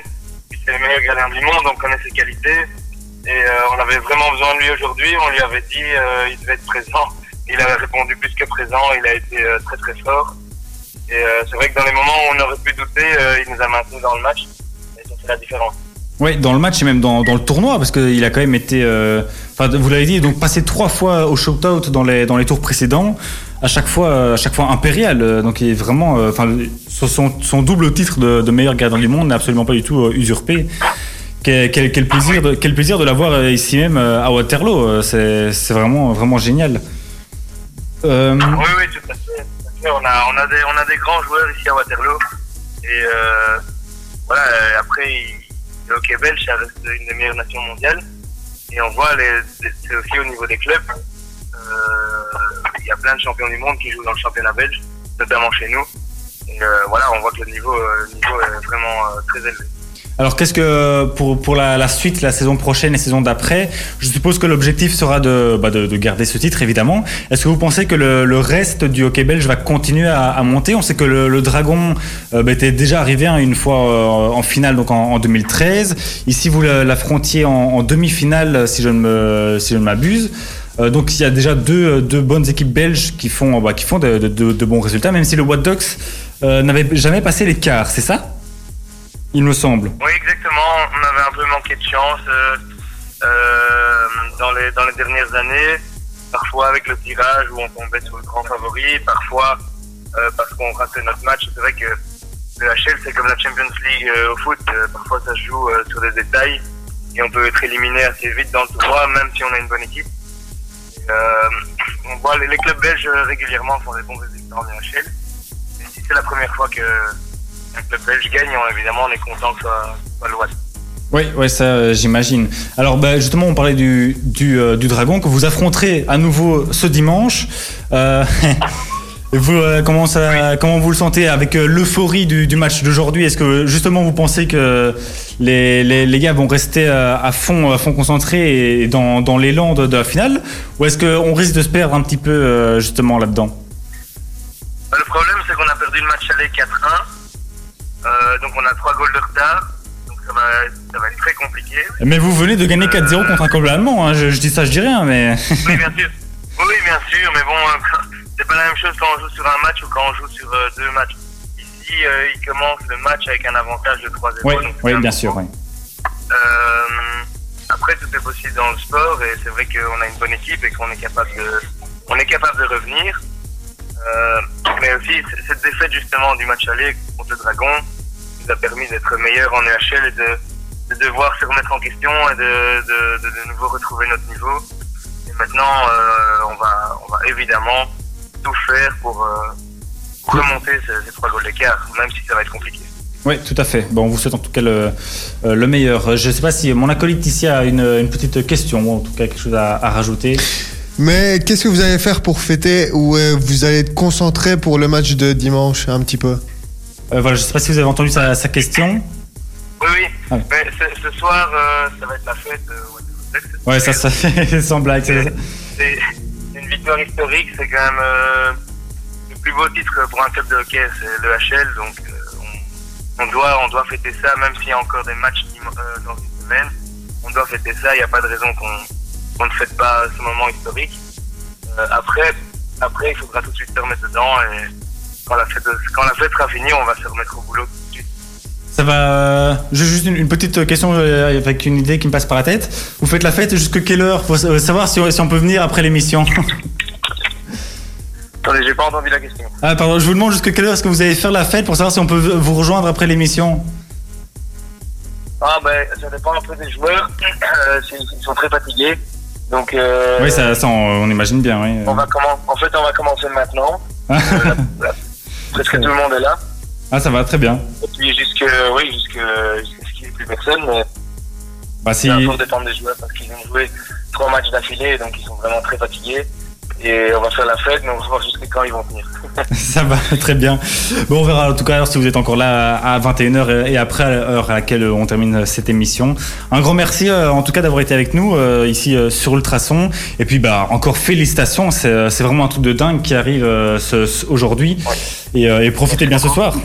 [0.50, 2.66] C'est le meilleur gardien du monde, on connaît ses qualités.
[3.24, 5.16] Et euh, on avait vraiment besoin de lui aujourd'hui.
[5.16, 7.06] On lui avait dit euh, il devait être présent.
[7.48, 8.82] Il avait répondu plus que présent.
[8.98, 10.34] Il a été très très fort.
[11.08, 13.04] Et c'est vrai que dans les moments où on aurait pu douter,
[13.44, 14.44] il nous a maintenus dans le match.
[14.98, 15.74] Et ça fait la différence.
[16.22, 18.54] Ouais, dans le match et même dans, dans le tournoi, parce qu'il a quand même
[18.54, 19.22] été, euh,
[19.58, 23.16] vous l'avez dit, donc passé trois fois au shootout dans les dans les tours précédents,
[23.60, 25.20] à chaque fois, à chaque fois impérial.
[25.20, 26.46] euh, Donc il est vraiment, euh, enfin,
[26.88, 30.12] son, son double titre de, meilleur gardien du monde n'est absolument pas du tout euh,
[30.14, 30.68] usurpé.
[31.42, 31.72] Quel,
[32.06, 35.02] plaisir, de, quel plaisir de l'avoir ici même à Waterloo.
[35.02, 36.80] C'est c'est vraiment vraiment génial.
[38.04, 38.10] Oui,
[38.78, 39.44] oui, tout à fait.
[39.90, 42.16] On, a, on, a des, on a des grands joueurs ici à Waterloo.
[42.84, 43.02] Et
[44.28, 44.42] voilà,
[44.78, 45.41] après, il-
[45.88, 48.02] le hockey belge, ça reste une des meilleures nations mondiales.
[48.72, 49.10] Et on voit,
[49.60, 50.82] c'est aussi au niveau des clubs.
[51.54, 52.24] Euh,
[52.80, 54.80] Il y a plein de champions du monde qui jouent dans le championnat belge,
[55.18, 55.84] notamment chez nous.
[56.48, 59.64] Et euh, voilà, on voit que le niveau, euh, niveau est vraiment très élevé.
[60.18, 64.38] Alors qu'est-ce que pour, pour la, suite, la saison prochaine et saison d'après, je suppose
[64.38, 67.02] que l'objectif sera de, bah, de, de garder ce titre évidemment.
[67.30, 70.74] Est-ce que vous pensez que le, le reste du hockey belge va continuer à, monter?
[70.74, 71.94] On sait que le, Dragon
[72.34, 75.96] euh, bah, était déjà arrivé hein, une fois euh, en finale donc en, en 2013.
[76.26, 80.30] Ici vous la- l'affrontiez en, demi-finale si je ne me si je ne m'abuse.
[80.78, 83.84] Euh, donc il y a déjà deux, deux bonnes équipes belges qui font bah, qui
[83.86, 85.78] font de, de- bons résultats, même si le Dogs
[86.42, 88.34] euh, n'avait jamais passé les quarts, c'est ça?
[89.34, 89.88] Il me semble.
[90.00, 90.76] Oui, exactement.
[90.92, 92.56] On avait un peu manqué de chance euh,
[93.24, 94.06] euh,
[94.38, 95.76] dans, les, dans les dernières années.
[96.30, 99.58] Parfois avec le tirage où on tombait sur le grand favori, parfois
[100.18, 101.48] euh, parce qu'on ratait notre match.
[101.54, 101.86] C'est vrai que
[102.60, 104.58] le HL, c'est comme la Champions League euh, au foot.
[104.68, 106.60] euh, parfois, ça se joue sur des détails
[107.14, 109.68] et on peut être éliminé assez vite dans le tournoi, même si on a une
[109.68, 110.06] bonne équipe.
[112.04, 115.06] On voit les, clubs belges régulièrement font des bons résultats en HL.
[115.80, 116.82] Et si c'est la première fois que
[117.88, 120.52] club belge gagne, on- évidemment, on est content que ce soit, soit l'Ouest.
[121.12, 122.48] Oui, ouais, ça euh, j'imagine.
[122.78, 126.72] Alors bah, justement, on parlait du, du, euh, du Dragon que vous affronterez à nouveau
[126.72, 127.48] ce dimanche.
[127.92, 128.24] Euh,
[129.32, 133.24] vous, comment, ça, comment vous le sentez avec l'euphorie du, du match d'aujourd'hui?
[133.24, 134.94] Est-ce que justement vous pensez que
[135.38, 139.74] les, les, les gars vont rester à fond, à fond concentrés et dans, dans l'élan
[139.74, 140.40] de, de la finale?
[140.78, 143.54] Ou est-ce qu'on risque de se perdre un petit peu justement là-dedans?
[144.96, 146.64] Le problème, c'est qu'on a perdu le match aller 4-1.
[148.04, 149.68] Euh, donc on a 3 goals de retard.
[150.08, 150.40] Donc ça va,
[150.92, 151.76] ça va être très compliqué.
[152.00, 154.06] Mais vous venez de gagner 4-0 contre un club allemand.
[154.08, 154.14] hein.
[154.14, 155.36] Je, je dis ça, je dis rien, mais...
[155.66, 156.10] Oui, bien sûr.
[156.58, 158.06] Oui, bien sûr, mais bon, euh,
[158.38, 160.28] c'est pas la même chose quand on joue sur un match ou quand on joue
[160.28, 161.16] sur euh, deux matchs.
[161.58, 164.32] Ici, euh, il commence le match avec un avantage de 3-0.
[164.44, 165.34] oui, oui, bien sûr.
[165.36, 165.44] oui.
[166.30, 167.24] Euh,
[167.68, 170.62] après, tout est possible dans le sport et c'est vrai qu'on a une bonne équipe
[170.64, 171.60] et qu'on est capable de,
[172.08, 173.20] on est capable de revenir.
[174.06, 174.40] Euh,
[174.80, 177.70] mais aussi, cette défaite justement du match aller contre le Dragon
[178.44, 182.10] nous a permis d'être meilleurs en EHL et de, de devoir se remettre en question
[182.30, 184.58] et de, de, nouveau retrouver notre niveau.
[185.28, 187.86] Et maintenant, euh, on va, on va évidemment
[188.42, 189.36] tout faire pour euh,
[190.26, 192.80] remonter ces, ces trois goals d'écart, même si ça va être compliqué.
[193.24, 193.82] Oui, tout à fait.
[193.92, 194.90] Bon, on vous souhaite en tout cas le,
[195.44, 196.16] le meilleur.
[196.16, 198.98] Je ne sais pas si mon acolyte ici a une, une petite question ou en
[198.98, 200.36] tout cas quelque chose à, à rajouter.
[200.98, 204.78] Mais qu'est-ce que vous allez faire pour fêter ou euh, vous allez être concentré pour
[204.78, 206.38] le match de dimanche un petit peu?
[207.12, 209.02] Euh, voilà, je ne sais pas si vous avez entendu sa, sa question.
[209.80, 210.06] Oui, oui.
[210.30, 210.36] Ah.
[210.50, 212.60] Mais ce, ce soir, euh, ça va être la fête.
[212.70, 213.40] euh.
[213.66, 215.04] Ouais, ça, ça fait sans blague.
[215.04, 215.32] c'est-
[216.54, 217.48] une victoire historique.
[217.56, 218.52] C'est quand même euh,
[219.30, 221.74] le plus beau titre pour un club de hockey, c'est le HL.
[221.74, 222.38] Donc, euh,
[223.18, 226.00] on, on doit, on doit fêter ça, même s'il y a encore des matchs euh,
[226.04, 226.68] dans une semaine.
[227.24, 227.94] On doit fêter ça.
[227.94, 228.66] Il n'y a pas de raison qu'on
[229.42, 230.92] qu'on ne fête pas ce moment historique.
[231.78, 232.32] Euh, après,
[232.80, 234.68] après, il faudra tout de suite se remettre dedans et
[235.24, 237.70] quand la fête, quand la fête sera finie, on va se remettre au boulot tout
[237.88, 238.06] de suite.
[238.70, 238.92] Ça va.
[238.94, 242.36] euh, J'ai juste une, une petite question euh, avec une idée qui me passe par
[242.36, 242.70] la tête.
[243.00, 244.24] Vous faites la fête jusqu'à quelle heure?
[244.24, 246.24] Faut sa- savoir si, on- si on peut venir après l'émission.
[248.44, 249.44] Attendez, j'ai pas entendu la question.
[249.62, 251.64] ah, pardon, je vous demande jusqu'à quelle heure est-ce que vous allez faire la fête
[251.64, 253.64] pour savoir si on peut vous rejoindre après l'émission?
[255.40, 257.08] Ah ben, ça dépend un peu des joueurs.
[257.68, 258.94] Euh, ils sont très fatigués.
[259.52, 261.62] Donc, euh, Oui, ça, ça, on, on imagine bien.
[261.62, 261.84] Oui.
[261.86, 262.06] on va
[262.48, 263.80] en fait, on va commencer maintenant.
[264.10, 264.92] Euh,
[265.52, 266.36] presque tout le monde est là.
[266.90, 267.60] Ah, ça va très bien.
[267.82, 269.18] Et puis jusque, oui, jusque,
[269.60, 270.60] jusqu'à ce qu'il n'y ait plus personne.
[270.66, 270.84] Mais
[271.82, 272.08] Bah, si...
[272.08, 273.70] ça va dépendre des joueurs parce qu'ils ont joué
[274.12, 276.26] trois matchs d'affilée, donc ils sont vraiment très fatigués.
[276.84, 279.06] Et on va faire la fête, mais on va voir jusqu'à quand ils vont tenir.
[279.52, 280.58] Ça va très bien.
[281.08, 283.76] Bon, on verra en tout cas alors, si vous êtes encore là à 21h et
[283.76, 286.16] après à l'heure à laquelle on termine cette émission.
[286.50, 289.36] Un grand merci euh, en tout cas d'avoir été avec nous euh, ici euh, sur
[289.36, 289.90] Ultrason.
[290.18, 293.44] Et puis bah encore félicitations, c'est euh, c'est vraiment un truc de dingue qui arrive
[293.44, 294.76] euh, ce- ce- aujourd'hui.
[295.34, 296.56] Et, euh, et profitez bien ce soir.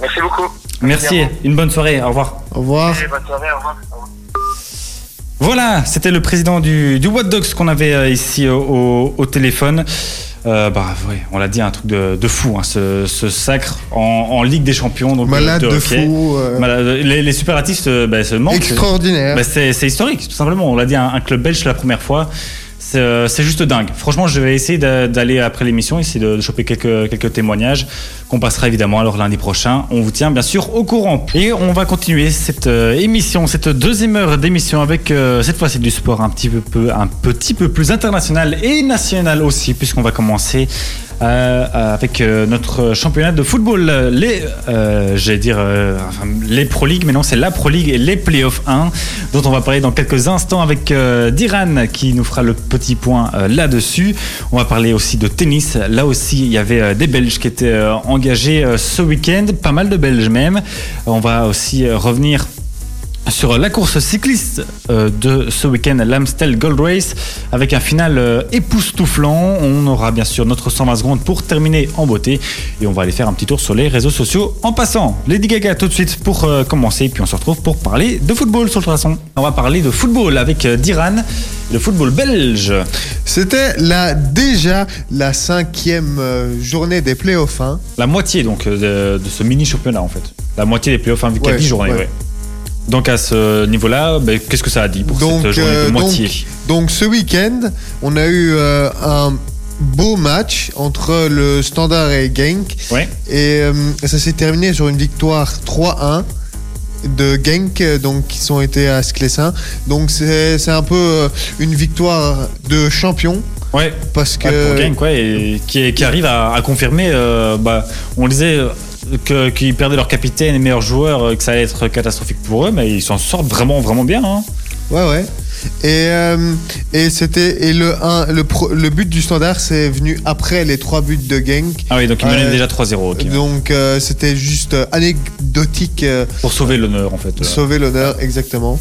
[0.00, 0.48] Merci beaucoup.
[0.80, 2.36] Merci, une bonne soirée, au revoir.
[2.54, 2.94] Au revoir.
[3.02, 3.76] Et bonne soirée, au revoir.
[3.90, 4.08] Au revoir.
[5.42, 9.84] Voilà, c'était le président du, du What Dogs qu'on avait euh, ici au, au- téléphone.
[10.46, 10.94] Euh, bah
[11.32, 14.00] on l'a dit, un truc de, de fou, hein, ce, ce sacre en,
[14.30, 15.16] en Ligue des Champions.
[15.16, 16.36] Donc, Malade de, fou.
[16.36, 18.54] euh, Malade- les, les superlatifs euh, bah, se manquent.
[18.56, 19.34] extraordinaire.
[19.34, 20.70] Bah, c'est c'est historique, tout simplement.
[20.70, 22.30] On l'a dit, un, un club belge la première fois.
[22.92, 23.88] C'est euh, c'est juste dingue.
[23.94, 27.86] Franchement, je vais essayer d'a- d'aller après l'émission, essayer de, de choper quelques, quelques témoignages
[28.28, 29.84] qu'on passera évidemment alors lundi prochain.
[29.90, 31.24] On vous tient bien sûr au courant.
[31.34, 35.78] Et on va continuer cette euh, émission, cette deuxième heure d'émission avec euh, cette fois-ci
[35.78, 40.10] du sport un petit peu, un petit peu plus international et national aussi, puisqu'on va
[40.12, 40.68] commencer
[41.22, 45.98] euh, avec euh, notre championnat de football, euh, les, euh, j'allais dire, euh,
[46.48, 48.90] les Pro League, mais non, c'est la Pro League et les Playoffs 1,
[49.32, 52.94] dont on va parler dans quelques instants avec euh, Diran qui nous fera le petit
[52.96, 54.14] point euh, là-dessus.
[54.50, 55.76] On va parler aussi de tennis.
[55.88, 59.46] Là aussi, il y avait euh, des Belges qui étaient euh, engagés euh, ce week-end,
[59.62, 60.60] pas mal de Belges même.
[61.06, 62.46] On va aussi euh, revenir
[63.30, 67.14] sur la course cycliste euh, de ce week-end, l'Amstel Gold Race,
[67.52, 69.58] avec un final euh, époustouflant.
[69.62, 72.40] On aura bien sûr notre 120 secondes pour terminer en beauté
[72.80, 75.16] et on va aller faire un petit tour sur les réseaux sociaux en passant.
[75.28, 78.34] Lady Gaga tout de suite pour euh, commencer, puis on se retrouve pour parler de
[78.34, 79.16] football sur le traçon.
[79.36, 81.16] On va parler de football avec Diran,
[81.72, 82.72] le football belge.
[83.24, 86.20] C'était la, déjà la cinquième
[86.60, 87.60] journée des playoffs.
[87.60, 87.78] Hein.
[87.98, 88.76] La moitié donc de,
[89.18, 90.22] de ce mini championnat en fait.
[90.58, 91.90] La moitié des playoffs, hein, vu Ouais, 10 journées.
[91.92, 91.98] ouais.
[91.98, 92.08] ouais.
[92.88, 95.86] Donc à ce niveau-là, ben, qu'est-ce que ça a dit pour Donc, cette journée euh,
[95.88, 96.30] de donc, moitié
[96.68, 97.60] Donc ce week-end,
[98.02, 99.34] on a eu euh, un
[99.80, 102.74] beau match entre le Standard et Genk.
[102.90, 103.08] Ouais.
[103.28, 103.72] Et euh,
[104.04, 106.24] ça s'est terminé sur une victoire 3-1
[107.16, 109.54] de Genk, euh, donc qui sont été à Sclessin.
[109.86, 113.40] Donc c'est un peu euh, une victoire de champion
[113.72, 113.92] Ouais.
[114.12, 117.08] parce que Ouais, pour Genk, ouais, et qui, qui arrive à, à confirmer.
[117.10, 117.86] euh, bah,
[118.18, 118.68] on disait euh,
[119.24, 122.66] que- qu'ils perdaient leur capitaine et meilleurs joueurs, euh, que ça allait être catastrophique pour
[122.66, 124.22] eux, mais ils s'en sortent vraiment, vraiment bien.
[124.24, 124.42] hein.
[124.90, 125.24] Ouais, ouais.
[125.84, 126.54] Et, euh,
[126.92, 130.76] et c'était et le, un, le, pro- le but du standard, c'est venu après les
[130.76, 131.84] trois buts de Genk.
[131.88, 132.50] Ah oui, donc ils menaient Ouais.
[132.50, 133.12] déjà 3-0.
[133.12, 133.24] ok.
[133.28, 137.40] Donc euh, c'était juste euh, anecdotique, euh, Pour sauver l'honneur, en fait.
[137.40, 138.78] euh, sauver l'honneur, exactement.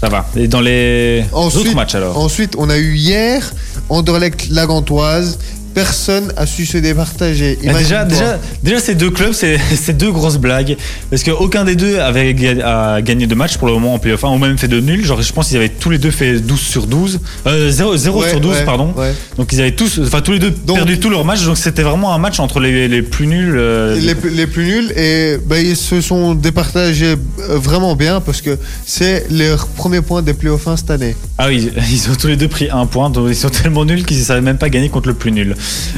[0.00, 0.26] Ça va.
[0.36, 2.18] Et dans les Ensuite- autres matchs alors?
[2.18, 3.52] Ensuite, on a eu hier
[3.88, 5.38] Anderlecht-Lagantoise.
[5.74, 7.58] Personne a su se départager.
[7.64, 9.58] Bah, déjà, déjà, déjà, ces deux clubs, c'est
[9.96, 10.76] deux grosses blagues.
[11.10, 14.28] Parce qu'aucun des deux avait a gagné de match pour le moment en playoff 1,
[14.28, 15.04] ou même fait de nul.
[15.04, 17.20] Genre, je pense qu'ils avaient tous les deux fait 12 sur 12.
[17.46, 18.92] Euh, 0, 0 Ouais, sur 12, ouais, pardon.
[18.96, 19.12] ouais.
[19.36, 21.44] Donc ils avaient tous, enfin tous les deux Donc- perdu tous leurs matchs.
[21.44, 23.54] Donc c'était vraiment un match entre les, les plus nuls.
[23.56, 28.40] euh, Les, les plus nuls et bah, ils se sont départagés euh, vraiment bien parce
[28.40, 31.16] que c'est leur premier point des playoffs 1 cette année.
[31.38, 33.10] Ah oui, ils ont tous les deux pris un point.
[33.10, 35.54] Donc ils sont tellement nuls qu'ils ne savaient même pas gagner contre le plus nul.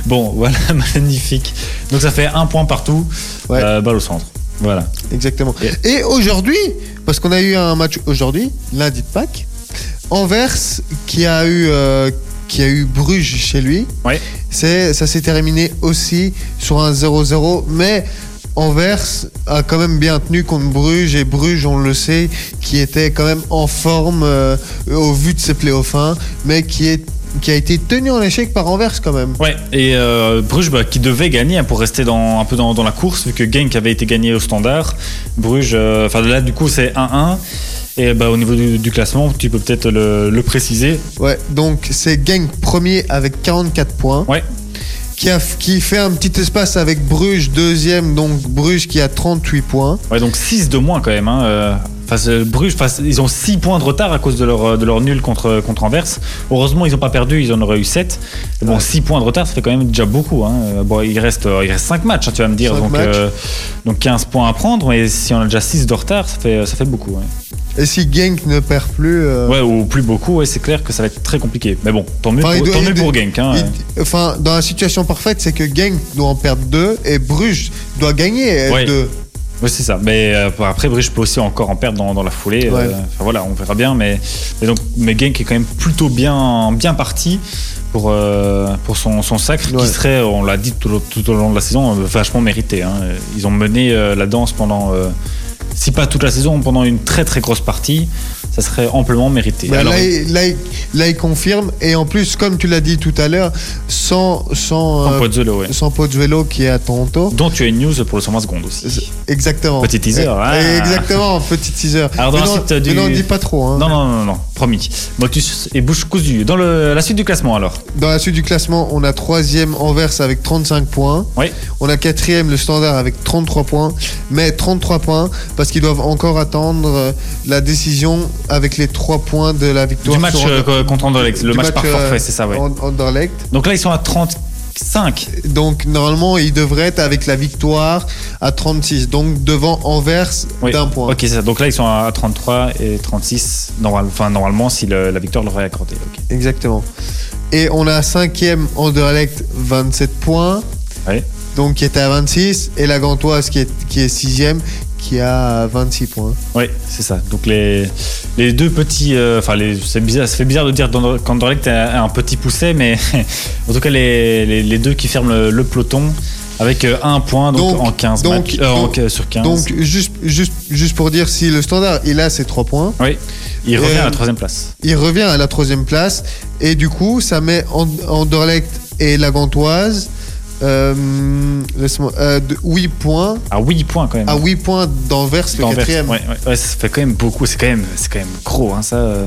[0.07, 0.57] Bon, voilà,
[0.95, 1.53] magnifique.
[1.91, 3.07] Donc ça fait un point partout.
[3.49, 3.61] Ouais.
[3.63, 4.27] Euh, balle au centre.
[4.61, 4.87] Voilà.
[5.13, 5.55] Exactement.
[5.85, 6.57] Et- Et aujourd'hui,
[7.07, 9.47] parce qu'on a eu un match aujourd'hui, lundi de Pâques,
[10.11, 10.55] Anvers
[11.07, 12.11] qui a eu euh,
[12.47, 13.87] qui a eu Bruges chez lui.
[14.05, 14.21] Ouais.
[14.51, 18.05] C'est ça s'est terminé aussi sur un 0-0, mais
[18.55, 19.01] Anvers
[19.47, 23.25] a quand même bien tenu contre Bruges et Bruges, on le sait, qui était quand
[23.25, 24.57] même en forme euh,
[24.93, 27.05] au vu de ses playoffs 1, mais qui est
[27.41, 29.35] qui a été tenu en échec par Anvers quand même.
[29.41, 32.75] Ouais, et euh, Bruges bah, qui devait gagner hein, pour rester dans, un peu dans,
[32.75, 34.95] dans la course, vu que Genk avait été gagné au standard.
[35.37, 37.37] Bruges, euh, enfin là du coup c'est 1-1.
[37.97, 40.99] Et bah, au niveau du, du classement, tu peux peut-être le, le préciser.
[41.21, 44.25] Ouais, donc c'est Genk premier avec 44 points.
[44.27, 44.43] Ouais,
[45.17, 49.63] qui, a, qui fait un petit espace avec Bruges deuxième, donc Bruges qui a 38
[49.63, 49.99] points.
[50.11, 51.29] ouais donc 6 de moins quand même.
[51.29, 51.75] Hein, euh,
[52.29, 55.01] euh, Bruges, face- ils ont 6 points de retard à cause de leur, de leur
[55.01, 56.05] nul contre, contre Anvers.
[56.51, 58.19] Heureusement, ils n'ont pas perdu, ils en auraient eu 7.
[58.63, 60.45] Et bon, 6 points de retard, ça fait quand même déjà beaucoup.
[60.45, 60.53] Hein.
[60.77, 62.75] Euh, Bon, il reste, euh, il reste 5 matchs, hein, tu vas me dire.
[62.75, 63.29] Donc, euh,
[63.85, 66.65] donc 15 points à prendre, mais si on a déjà 6 de retard, ça fait,
[66.67, 67.13] ça fait beaucoup.
[67.13, 67.23] ouais.
[67.77, 69.25] Et si Genk ne perd plus.
[69.25, 71.77] euh, Ouais, ou plus beaucoup, ouais, c'est clair que ça va être très compliqué.
[71.85, 73.37] Mais bon, tant mieux, enfin, pour, doit- tant mieux pour Genk.
[73.39, 73.55] Hein.
[73.97, 77.73] il- enfin, dans la situation parfaite, c'est que Genk doit en perdre deux et Bruges
[77.99, 78.87] doit gagner euh, Ouais.
[79.63, 79.99] Ouais, c'est ça.
[80.03, 82.69] Mais euh, après, Bruges peut aussi encore en perdre dans, dans la foulée.
[82.71, 82.81] Ouais.
[82.83, 83.95] Euh, enfin, voilà, on verra bien.
[83.95, 84.21] Mais,
[84.61, 87.39] mais donc, mais Genk est quand même plutôt bien, bien parti
[87.93, 89.81] pour, euh, pour son, son sacre, Ouais.
[89.83, 92.41] qui serait, on l'a dit tout, au- tout au long de la saison, euh, vachement
[92.41, 92.83] mérité.
[92.83, 92.93] hein.
[93.37, 95.09] Ils ont mené la danse pendant, euh,
[95.75, 98.09] si pas toute la saison, pendant une très très grosse partie.
[98.55, 99.69] Ça serait amplement mérité.
[99.69, 100.57] Bah, Alors, là, il, là, il-
[100.95, 101.73] là, il confirme.
[101.81, 103.53] Et en plus, comme tu l'as dit tout à l'heure,
[103.89, 105.73] sans, sans, en euh, ouais.
[105.73, 107.31] sans Pozzuelo qui est à Toronto.
[107.35, 109.11] Dont tu as une news pour le 120 secondes aussi.
[109.29, 109.81] Exactement.
[109.83, 110.61] Petit teaser, ah.
[110.79, 112.07] Exactement, petit teaser.
[112.17, 113.65] Alors, dans mais la non, suite du- mais non, dis pas trop.
[113.65, 113.79] hein.
[113.79, 114.89] Non, non, non, non, promis.
[115.19, 116.45] Motus et bouche cousue.
[116.45, 119.75] Dans le, la suite du classement alors Dans la suite du classement, on a troisième
[119.75, 121.27] Anvers avec 35 points.
[121.37, 121.47] Oui.
[121.81, 123.93] On a quatrième le Standard avec 33 points.
[124.31, 127.13] Mais 33 points parce qu'ils doivent encore attendre euh,
[127.47, 130.17] la décision avec les 3 points de la victoire.
[130.17, 132.57] Du match sur euh, contre Anderlecht, le match, par euh, forfait, c'est ça, ouais.
[132.59, 133.33] Anderlecht.
[133.53, 135.29] Donc là, ils sont à 35.
[135.47, 138.07] Donc normalement, ils devraient être avec la victoire
[138.41, 139.09] à 36.
[139.09, 140.29] Donc devant Anvers
[140.63, 140.73] Oui.
[140.73, 141.09] d'un point.
[141.13, 141.43] Ok, c'est ça.
[141.43, 143.73] Donc là, ils sont à 33 et 36.
[143.81, 145.97] Normal, enfin, normalement, si le- la victoire leur est accordée.
[146.31, 146.83] Exactement.
[147.53, 150.63] Et on a cinquième Anderlecht 27 points.
[151.07, 151.23] Ouais.
[151.57, 152.73] Donc qui était à 26.
[152.77, 154.61] Et la Gantoise qui est, qui est sixième
[155.05, 156.35] qui a 26 points.
[156.55, 157.21] Oui, c'est ça.
[157.31, 157.87] Donc les,
[158.39, 159.15] les deux petits.
[159.15, 162.73] euh, Enfin, c'est bizarre, ça fait bizarre de dire qu'Ander- qu'Anderlecht est un, petit pousset,
[162.75, 162.97] mais
[163.69, 166.03] en tout cas, les, les, les deux qui ferment le, le peloton
[166.61, 168.57] avec euh, un point donc, Donc- en 15 donc- matchs.
[168.61, 168.69] euh,
[169.07, 169.43] en- sur 15.
[169.43, 173.19] Donc juste, juste, juste pour dire si le standard il a ses 3 points, oui,
[173.67, 174.75] il revient à la troisième place.
[174.83, 176.23] il revient à la troisième place
[176.61, 178.69] et du coup ça met And- Anderlecht
[179.01, 180.09] et la Gantoise
[180.63, 180.95] euh,
[181.77, 184.29] laisse-moi, euh, de 8 points À 8 points quand même.
[184.29, 186.09] à 8 points d'Anvers le quatrième.
[186.09, 187.45] Ouais, ouais, ouais, ça fait quand même beaucoup.
[187.47, 188.97] C'est quand même, quand même gros, hein, ça.
[188.97, 189.27] euh.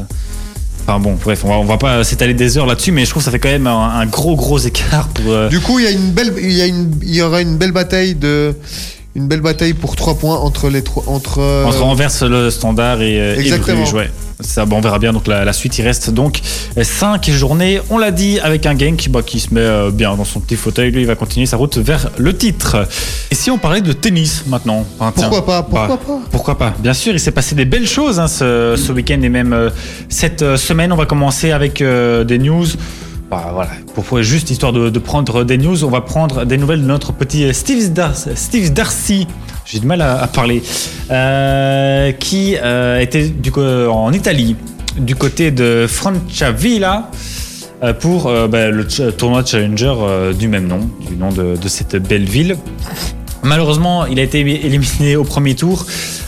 [0.90, 3.22] Enfin bon, bref, on va, on va pas s'étaler des heures là-dessus, mais je trouve
[3.22, 5.26] que ça fait quand même un, un gros, gros écart pour.
[5.34, 7.42] euh, Du coup il y a une belle, il y a une, il y aura
[7.42, 8.56] une belle bataille de
[9.18, 13.02] une belle bataille pour 3 points entre les trois entre, euh, Entre Anvers, le standard
[13.02, 13.82] et, euh, et Exactement.
[13.82, 14.12] Bruges, ouais.
[14.40, 15.12] Ça, bon, on verra bien.
[15.12, 16.40] Donc la, la suite, il reste donc
[16.80, 17.82] 5 journées.
[17.90, 20.56] On l'a dit avec un Genk bah, qui se met euh, bien dans son petit
[20.56, 20.92] fauteuil.
[20.92, 22.88] Lui, il va continuer sa route vers le titre.
[23.32, 24.86] Et si on parlait de tennis maintenant?
[25.00, 26.20] Enfin, tiens, Pourquoi pas Pourquoi bah, pas?
[26.30, 26.74] Pourquoi pas?
[26.78, 29.72] Bien sûr, il s'est passé des belles choses hein, ce, ce week-end et même euh,
[30.10, 30.92] cette euh, semaine.
[30.94, 32.68] On va commencer avec euh, des news
[33.30, 36.88] bah, voilà, pour juste histoire de, prendre des news, on va prendre des nouvelles de
[36.88, 39.28] notre petit Steve, Darcy, Steve Darcy.
[39.66, 40.64] J'ai du mal à, parler.
[41.12, 44.56] Euh, qui euh, était en Italie,
[44.98, 47.10] du côté de Franciavilla,
[47.84, 51.96] euh, pour euh, bah, le tournoi Challenger euh, du même nom, du nom de, cette
[51.96, 52.58] belle ville.
[53.44, 55.86] Malheureusement, il a été éliminé au premier tour.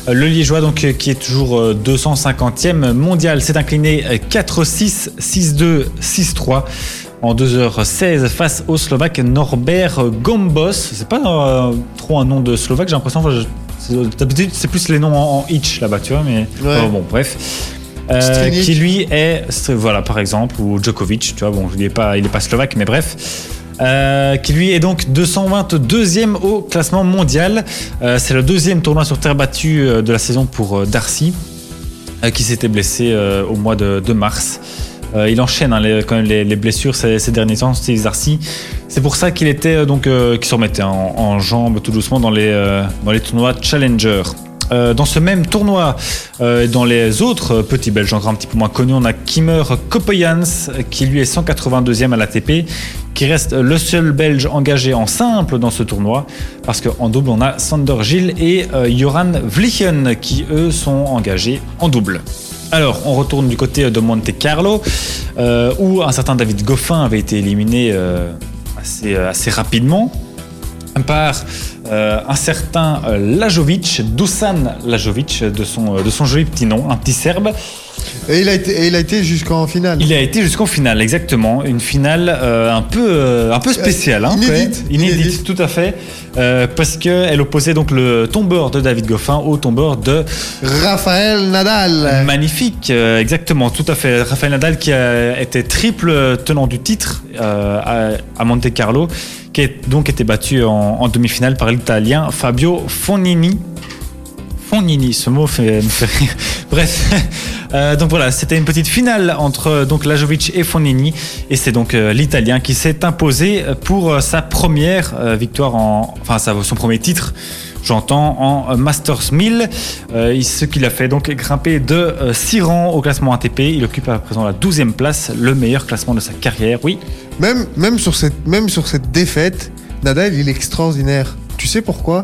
[0.08, 6.64] Le Liégeois, donc, qui est toujours 250e mondial, s'est incliné 4-6, 6-2, 6-3
[7.22, 10.72] en 2h16 face au Slovaque Norbert Gombos.
[10.72, 13.24] C'est pas euh, trop un nom de Slovaque, j'ai l'impression.
[14.18, 16.88] D'habitude, c'est plus les noms en, en hitch là-bas, tu vois, mais Ouais.
[16.90, 17.38] bon, bref.
[18.12, 22.18] Euh, qui lui est, voilà, par exemple, ou Djokovic, tu vois, bon, il est pas,
[22.18, 23.16] il est pas slovaque, mais bref.
[23.82, 27.64] Euh, qui lui est donc 222e au classement mondial.
[28.02, 31.34] Euh, c'est le deuxième tournoi sur terre battue euh, de la saison pour Darcy,
[32.34, 33.16] qui s'était blessé
[33.50, 34.60] au mois de, mars.
[35.16, 38.40] Il enchaîne hein, les, blessures ces, derniers temps, Steve Darcy.
[38.90, 42.52] C'est pour ça qu'il était donc se remettait en, en jambes tout doucement dans les
[43.06, 44.24] dans les tournois Challenger.
[44.72, 45.96] Euh, dans ce même tournoi,
[46.42, 49.14] euh, dans les autres euh, petits Belges encore un petit peu moins connus, on a
[49.14, 52.66] Kimmer Kopoyans qui lui est 182e à l'ATP,
[53.14, 56.28] qui reste le seul Belge engagé en simple dans ce tournoi,
[56.64, 61.90] parce qu'en double on a Sander Gilles et Joran Vlichen qui eux sont engagés en
[61.90, 62.22] double.
[62.72, 64.82] Alors, on retourne du côté de Monte Carlo,
[65.80, 67.94] où un certain David Goffin avait été éliminé
[68.80, 70.12] assez, assez rapidement
[71.04, 71.36] par
[71.92, 76.90] euh, un certain euh, Lajovic, Dusan Lajovic, de son, euh, de son joli petit nom,
[76.90, 77.52] un petit serbe.
[78.30, 79.98] Et il a été, et il a été jusqu'en finale.
[80.02, 81.66] Il a été jusqu'en finale, exactement.
[81.66, 84.24] Une finale euh, un, peu, euh, un peu spéciale.
[84.24, 84.86] hein, Inédite.
[84.90, 85.44] Inédite, inédite.
[85.44, 85.96] tout à fait.
[86.38, 90.24] Euh, parce qu'elle opposait donc le tombeur de David Goffin au tombeur de
[90.64, 92.24] Raphaël Nadal.
[92.26, 94.22] Magnifique, exactement, tout à fait.
[94.22, 99.08] Rafael Nadal qui a été triple tenant du titre à, à Monte Carlo,
[99.54, 103.60] qui a donc été battu en, demi-finale par l'Italien Fabio Fognini.
[104.70, 106.36] Fognini, ce mot fait, me fait rire.
[106.70, 107.12] Bref,
[107.74, 111.14] Euh, donc voilà, c'était une petite finale entre euh, donc Lajovic et Fognini,
[111.50, 116.76] et c'est donc euh, l'Italien qui s'est imposé pour sa première victoire en, enfin son
[116.76, 117.34] premier titre
[117.84, 119.70] j'entends, en euh, Masters 1000.
[120.14, 123.60] Euh, ce qu'il a fait donc grimper de 6 rangs au classement ATP.
[123.60, 126.80] Il occupe à présent la 12e place, le meilleur classement de sa carrière.
[126.84, 126.98] Oui,
[127.40, 129.72] Même, même, sur cette, même sur cette défaite,
[130.04, 131.36] Nadal, il est extraordinaire.
[131.58, 132.24] Tu sais pourquoi?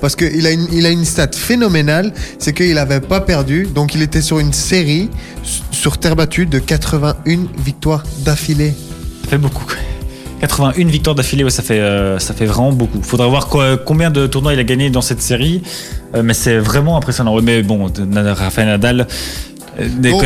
[0.00, 3.94] Parce qu'il a, une- il a une stat phénoménale, c'est qu'il n'avait pas perdu, donc
[3.94, 5.08] il était sur une série
[5.70, 8.74] sur terre battue de 81 victoires d'affilée.
[9.22, 9.66] ça fait beaucoup.
[10.50, 10.72] Quoi.
[10.72, 13.02] 81 victoires d'affilée, ouais, ça, fait, euh, ça fait vraiment beaucoup.
[13.02, 13.48] Faudra voir
[13.84, 15.62] combien de tournois il a gagné dans cette série,
[16.14, 17.40] euh, mais c'est vraiment impressionnant.
[17.40, 19.06] Mais bon, Rafael Nadal
[20.12, 20.20] Donc-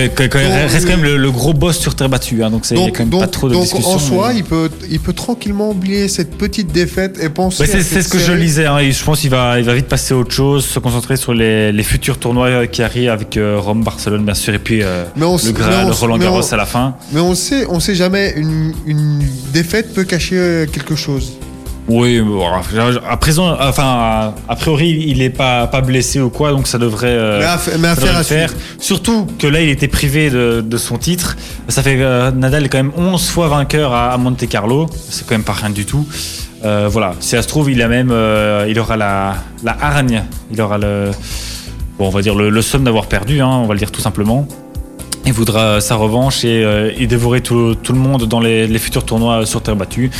[0.72, 3.08] reste quand même le, le gros boss sur terre battue, hein, donc c'est- quand même
[3.10, 6.36] donc, pas trop de donc en soi, mais- il peut, il peut tranquillement oublier cette
[6.36, 7.62] petite défaite et penser.
[7.62, 8.66] Ouais, c'est ce que je lisais.
[8.66, 11.16] hein, et je pense qu'il va, il va vite passer à autre chose, se concentrer
[11.16, 14.58] sur les, les futurs tournois euh, qui arrivent avec euh, Rome, Barcelone, bien sûr, et
[14.58, 16.96] puis euh, Mais on s- le Graal, Roland Garros on- à la fin.
[17.12, 19.22] Mais on sait, on sait jamais, une, une
[19.52, 21.32] défaite peut cacher euh, quelque chose.
[21.88, 22.42] Oui, bon,
[23.08, 27.06] à présent, enfin, a priori, il n'est pas, pas blessé ou quoi, donc ça devrait,
[27.10, 28.52] euh, mais à, f- mais à ça faire à faire.
[28.80, 31.36] Surtout que là, il était privé de, de son titre.
[31.68, 34.86] Ça fait euh, Nadal est quand même 11 fois vainqueur à, à Monte Carlo.
[35.10, 36.04] C'est quand même pas rien du tout.
[36.64, 40.24] Euh, voilà, si ça se trouve, il a même, euh, il aura la, la hargne,
[40.50, 41.12] il aura le,
[42.00, 44.00] bon, on va dire le, le somme d'avoir perdu, hein, on va le dire tout
[44.00, 44.48] simplement.
[45.24, 49.04] Il voudra sa revanche et, et dévorer tout, tout le monde dans les, les futurs
[49.04, 50.10] tournois sur terre battue.